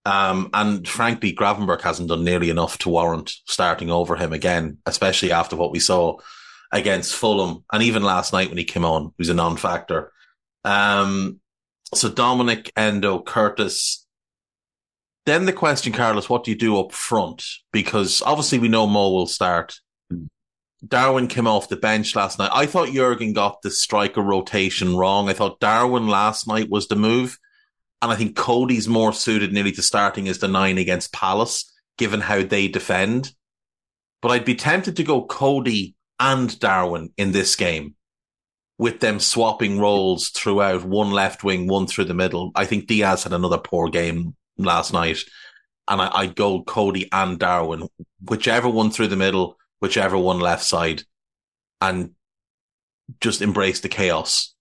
[0.06, 5.32] Um, and frankly, Gravenberg hasn't done nearly enough to warrant starting over him again, especially
[5.32, 6.18] after what we saw
[6.72, 7.64] against Fulham.
[7.72, 10.12] And even last night when he came on, he was a non-factor.
[10.64, 11.40] Um,
[11.94, 14.06] so Dominic, Endo, Curtis.
[15.26, 17.44] Then the question, Carlos, what do you do up front?
[17.72, 19.80] Because obviously we know Mo will start.
[20.86, 22.52] Darwin came off the bench last night.
[22.54, 25.30] I thought Jurgen got the striker rotation wrong.
[25.30, 27.38] I thought Darwin last night was the move.
[28.02, 32.22] And I think Cody's more suited nearly to starting as the nine against Palace, given
[32.22, 33.32] how they defend.
[34.22, 37.96] But I'd be tempted to go Cody and Darwin in this game
[38.78, 42.52] with them swapping roles throughout one left wing, one through the middle.
[42.56, 45.20] I think Diaz had another poor game last night.
[45.88, 47.88] And I, would go Cody and Darwin,
[48.28, 51.04] whichever one through the middle whichever one left side
[51.82, 52.12] and
[53.22, 54.54] just embrace the chaos.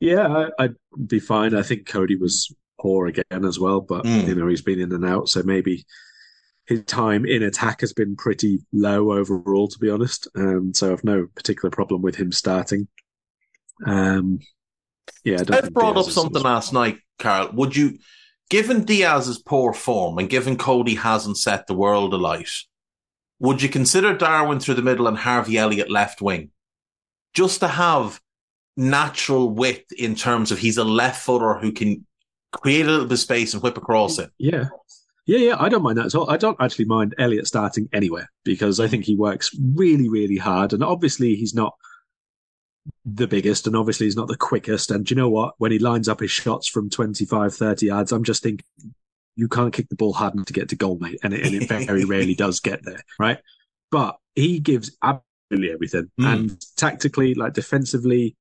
[0.00, 1.54] Yeah, I, would be fine.
[1.54, 4.26] I think Cody was poor again as well, but mm.
[4.26, 5.86] you know he's been in and out, so maybe
[6.66, 10.28] his time in attack has been pretty low overall, to be honest.
[10.36, 12.88] Um, so I've no particular problem with him starting.
[13.86, 14.40] Um,
[15.24, 17.50] yeah, I, I brought Diaz up something last night, Karl.
[17.52, 17.98] Would you,
[18.50, 22.50] given Diaz's poor form and given Cody hasn't set the world alight,
[23.44, 26.50] would you consider Darwin through the middle and Harvey Elliott left wing?
[27.34, 28.20] Just to have
[28.74, 32.06] natural width in terms of he's a left footer who can
[32.52, 34.30] create a little bit of space and whip across it.
[34.38, 34.68] Yeah.
[35.26, 36.30] Yeah, yeah, I don't mind that at all.
[36.30, 40.72] I don't actually mind Elliott starting anywhere because I think he works really, really hard.
[40.72, 41.74] And obviously, he's not
[43.04, 44.90] the biggest and obviously he's not the quickest.
[44.90, 45.54] And you know what?
[45.58, 48.66] When he lines up his shots from 25, 30 yards, I'm just thinking,
[49.36, 51.18] you can't kick the ball hard enough to get to goal, mate.
[51.22, 53.38] And it, and it very rarely does get there, right?
[53.90, 56.10] But he gives absolutely everything.
[56.20, 56.32] Mm.
[56.32, 58.36] And tactically, like defensively,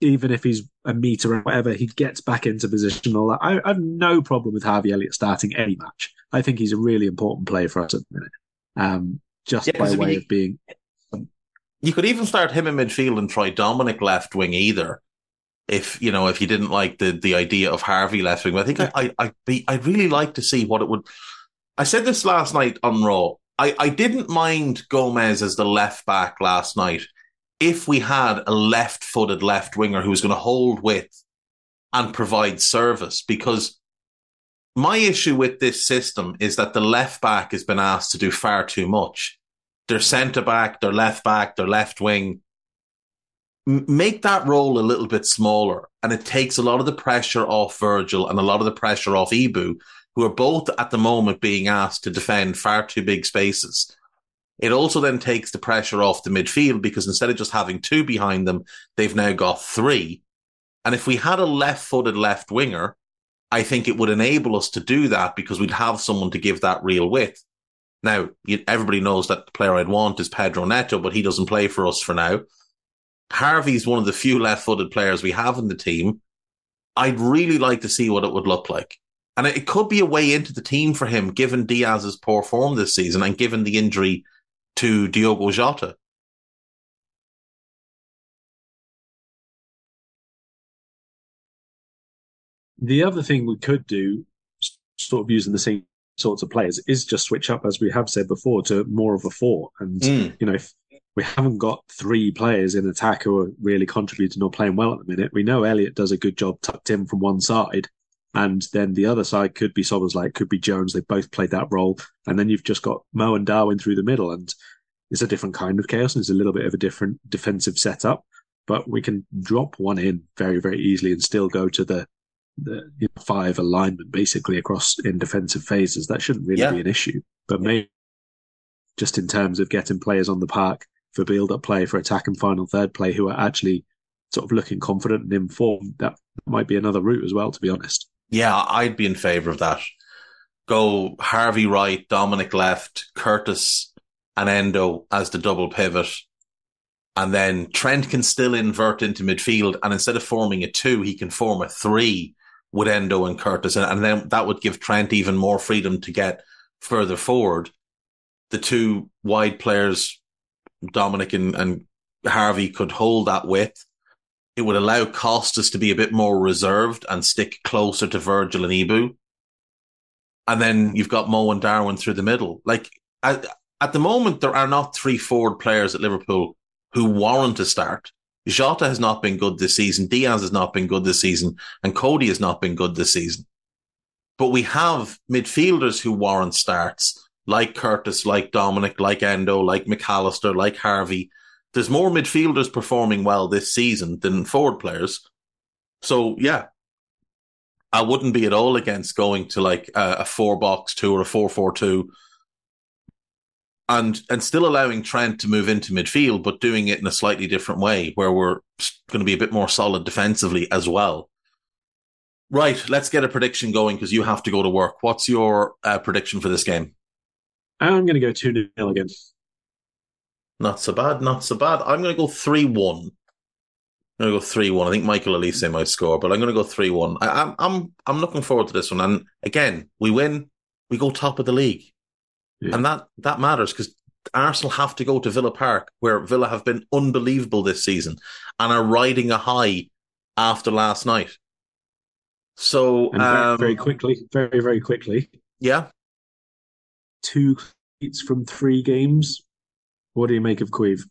[0.00, 3.16] even if he's a meter or whatever, he gets back into position.
[3.16, 3.38] All that.
[3.40, 6.14] I, I, have no problem with Harvey Elliott starting any match.
[6.32, 8.32] I think he's a really important player for us at the minute.
[8.76, 10.58] Um, just yeah, by way you, of being.
[11.80, 15.00] You could even start him in midfield and try Dominic left wing either
[15.68, 18.54] if you know if you didn't like the the idea of Harvey left wing.
[18.54, 21.06] But I think I I I'd, be, I'd really like to see what it would.
[21.76, 23.34] I said this last night on Raw.
[23.58, 27.02] I I didn't mind Gomez as the left back last night
[27.58, 31.24] if we had a left footed left winger who was going to hold width
[31.92, 33.78] and provide service because.
[34.78, 38.30] My issue with this system is that the left back has been asked to do
[38.30, 39.38] far too much.
[39.88, 42.42] Their centre back, their left back, their left wing,
[43.66, 47.44] make that role a little bit smaller and it takes a lot of the pressure
[47.44, 49.74] off Virgil and a lot of the pressure off Ibou,
[50.14, 53.94] who are both at the moment being asked to defend far too big spaces.
[54.58, 58.04] It also then takes the pressure off the midfield because instead of just having two
[58.04, 58.64] behind them,
[58.96, 60.22] they've now got three.
[60.84, 62.96] And if we had a left footed left winger,
[63.50, 66.60] I think it would enable us to do that because we'd have someone to give
[66.62, 67.44] that real width.
[68.02, 68.30] Now,
[68.68, 71.86] everybody knows that the player I'd want is Pedro Neto, but he doesn't play for
[71.86, 72.42] us for now.
[73.32, 76.20] Harvey's one of the few left footed players we have in the team.
[76.96, 78.98] I'd really like to see what it would look like.
[79.36, 82.76] And it could be a way into the team for him, given Diaz's poor form
[82.76, 84.24] this season and given the injury
[84.76, 85.96] to Diogo Jota.
[92.78, 94.24] The other thing we could do,
[94.96, 95.84] sort of using the same
[96.16, 99.24] sorts of players, is just switch up, as we have said before, to more of
[99.24, 99.70] a four.
[99.80, 100.36] And, mm.
[100.40, 100.72] you know, if
[101.16, 104.98] we haven't got three players in attack who are really contributing or playing well at
[104.98, 105.32] the minute.
[105.32, 107.88] We know Elliott does a good job tucked in from one side,
[108.34, 110.92] and then the other side could be Szoboszlai, could be Jones.
[110.92, 114.02] They both played that role, and then you've just got Mo and Darwin through the
[114.02, 114.54] middle, and
[115.10, 117.78] it's a different kind of chaos, and it's a little bit of a different defensive
[117.78, 118.24] setup.
[118.66, 122.06] But we can drop one in very, very easily and still go to the
[122.58, 126.08] the you know, five alignment basically across in defensive phases.
[126.08, 126.72] That shouldn't really yeah.
[126.72, 127.20] be an issue.
[127.48, 127.90] But maybe
[128.96, 130.86] just in terms of getting players on the park
[131.16, 133.84] for build up play, for attack and final third play who are actually
[134.32, 137.50] sort of looking confident and informed, that might be another route as well.
[137.50, 138.08] To be honest.
[138.30, 139.80] Yeah, I'd be in favour of that.
[140.68, 143.92] Go Harvey right, Dominic left, Curtis
[144.36, 146.08] and Endo as the double pivot.
[147.14, 149.78] And then Trent can still invert into midfield.
[149.82, 152.34] And instead of forming a two, he can form a three
[152.72, 153.76] with Endo and Curtis.
[153.76, 156.42] And, and then that would give Trent even more freedom to get
[156.80, 157.70] further forward.
[158.50, 160.20] The two wide players,
[160.92, 161.84] Dominic and, and
[162.26, 163.84] Harvey, could hold that width.
[164.56, 168.64] It would allow Costas to be a bit more reserved and stick closer to Virgil
[168.64, 169.14] and Ibou.
[170.48, 172.62] And then you've got Mo and Darwin through the middle.
[172.64, 172.90] Like
[173.22, 173.44] at,
[173.80, 176.56] at the moment, there are not three forward players at Liverpool
[176.92, 178.10] who warrant a start.
[178.48, 180.06] Jota has not been good this season.
[180.06, 181.56] Diaz has not been good this season.
[181.82, 183.44] And Cody has not been good this season.
[184.38, 190.08] But we have midfielders who warrant starts, like Curtis, like Dominic, like Endo, like Mac
[190.08, 191.30] Allister, like Harvey.
[191.72, 195.28] There's more midfielders performing well this season than forward players.
[196.02, 196.66] So, yeah,
[197.92, 201.20] I wouldn't be at all against going to like a, a four box two or
[201.20, 202.10] a four four two,
[203.88, 207.46] and and still allowing Trent to move into midfield, but doing it in a slightly
[207.46, 208.60] different way, where we're
[209.10, 211.30] going to be a bit more solid defensively as well.
[212.50, 215.02] Right, let's get a prediction going because you have to go to work.
[215.02, 216.94] What's your uh, prediction for this game?
[217.80, 219.08] I'm going to go two 0 again.
[220.58, 221.82] Not so bad, not so bad.
[221.82, 223.10] I'm going to go three one.
[224.18, 224.88] I'm going to go three one.
[224.88, 227.16] I think Michael Olise might score, but I'm going to go three one.
[227.20, 229.00] I'm I'm I'm looking forward to this one.
[229.00, 230.50] And again, we win,
[230.88, 231.82] we go top of the league,
[232.60, 232.74] yeah.
[232.74, 233.94] and that that matters because
[234.32, 238.16] Arsenal have to go to Villa Park, where Villa have been unbelievable this season
[238.58, 239.88] and are riding a high
[240.38, 241.36] after last night.
[242.56, 245.28] So very, um, very quickly, very very quickly.
[245.60, 245.88] Yeah,
[247.26, 247.56] two
[248.00, 249.42] hits from three games.
[250.14, 251.08] What do you make of Caoimhín?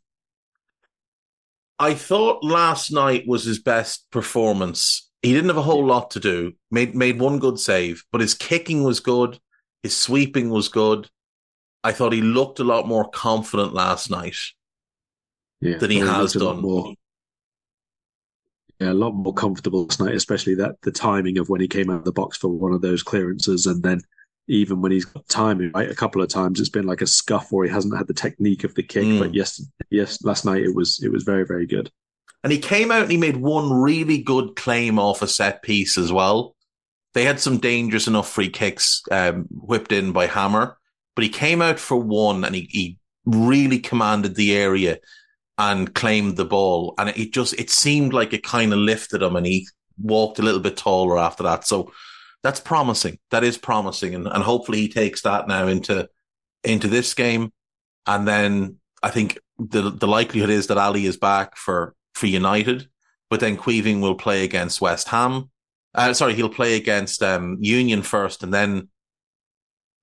[1.78, 5.09] I thought last night was his best performance.
[5.22, 6.53] He didn't have a whole lot to do.
[6.72, 9.39] Made made one good save, but his kicking was good.
[9.84, 11.09] His sweeping was good.
[11.84, 14.38] I thought he looked a lot more confident last night
[15.61, 16.61] yeah, than he has done.
[16.61, 16.95] More,
[18.80, 21.89] yeah, a lot more comfortable last night, especially that the timing of when he came
[21.89, 24.01] out of the box for one of those clearances, and then
[24.47, 27.51] even when he's got timing right, a couple of times it's been like a scuff
[27.51, 29.03] or he hasn't had the technique of the kick.
[29.03, 29.19] Mm.
[29.19, 31.91] But yes, yes, last night it was it was very very good.
[32.43, 35.97] And he came out and he made one really good claim off a set piece
[35.97, 36.55] as well.
[37.15, 40.77] They had some dangerous enough free kicks um, whipped in by Hamer,
[41.15, 44.99] but he came out for one and he, he really commanded the area
[45.57, 46.93] and claimed the ball.
[46.97, 49.67] And it just it seemed like it kind of lifted him, and he
[49.97, 51.65] walked a little bit taller after that.
[51.65, 51.91] So
[52.45, 53.17] that's promising.
[53.31, 56.07] That is promising, and, and hopefully he takes that now into
[56.63, 57.51] into this game,
[58.05, 62.87] and then I think the the likelihood is that Ali is back for for United,
[63.31, 65.49] but then Caoimhín will play against West Ham.
[65.95, 68.89] Uh, sorry, he'll play against um, Union first, and then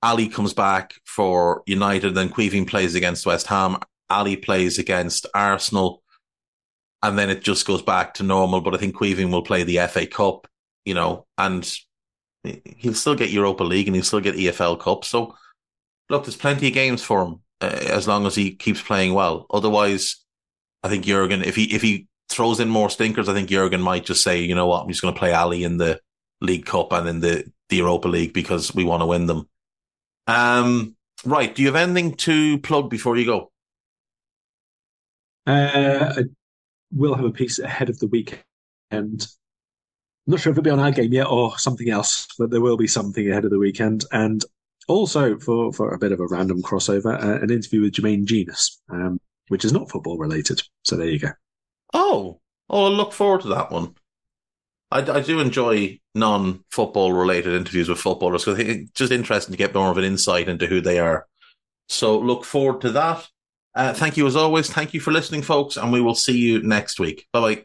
[0.03, 2.17] Ali comes back for United.
[2.17, 3.79] Then Caoimhín plays against West Ham.
[4.11, 6.03] Ali plays against Arsenal,
[7.05, 8.63] and then it just goes back to normal.
[8.63, 10.49] But I think Caoimhín will play the FA Cup,
[10.85, 11.73] you know, and
[12.45, 15.05] he'll still get Europa League and he'll still get EFL Cup.
[15.05, 15.37] So,
[16.09, 19.47] look, there's plenty of games for him uh, as long as he keeps playing well.
[19.51, 20.17] Otherwise,
[20.83, 24.05] I think Jurgen, if he if he throws in more stinkers, I think Jurgen might
[24.05, 26.01] just say, you know what, I'm just going to play Ali in the
[26.41, 29.49] League Cup and in the the Europa League because we want to win them.
[30.27, 31.55] Um, right.
[31.55, 33.53] Do you have anything to plug before you go?
[35.47, 36.23] Uh, I
[36.93, 39.27] will have a piece ahead of the weekend
[40.27, 42.61] I'm not sure if it'll be on our game yet or something else, but there
[42.61, 44.05] will be something ahead of the weekend.
[44.13, 44.45] And
[44.89, 48.81] also for, for a bit of a random crossover, uh, an interview with Jermaine Jenas,
[48.91, 50.63] um, which is not football related.
[50.85, 51.31] So there you go.
[51.93, 53.95] Oh, oh, I look forward to that one.
[54.93, 59.75] I, I do enjoy non-football related interviews with footballers because it's just interesting to get
[59.75, 61.27] more of an insight into who they are.
[61.89, 63.27] So look forward to that.
[63.75, 64.71] Uh, thank you as always.
[64.71, 67.27] Thank you for listening, folks, and we will see you next week.
[67.33, 67.65] Bye bye.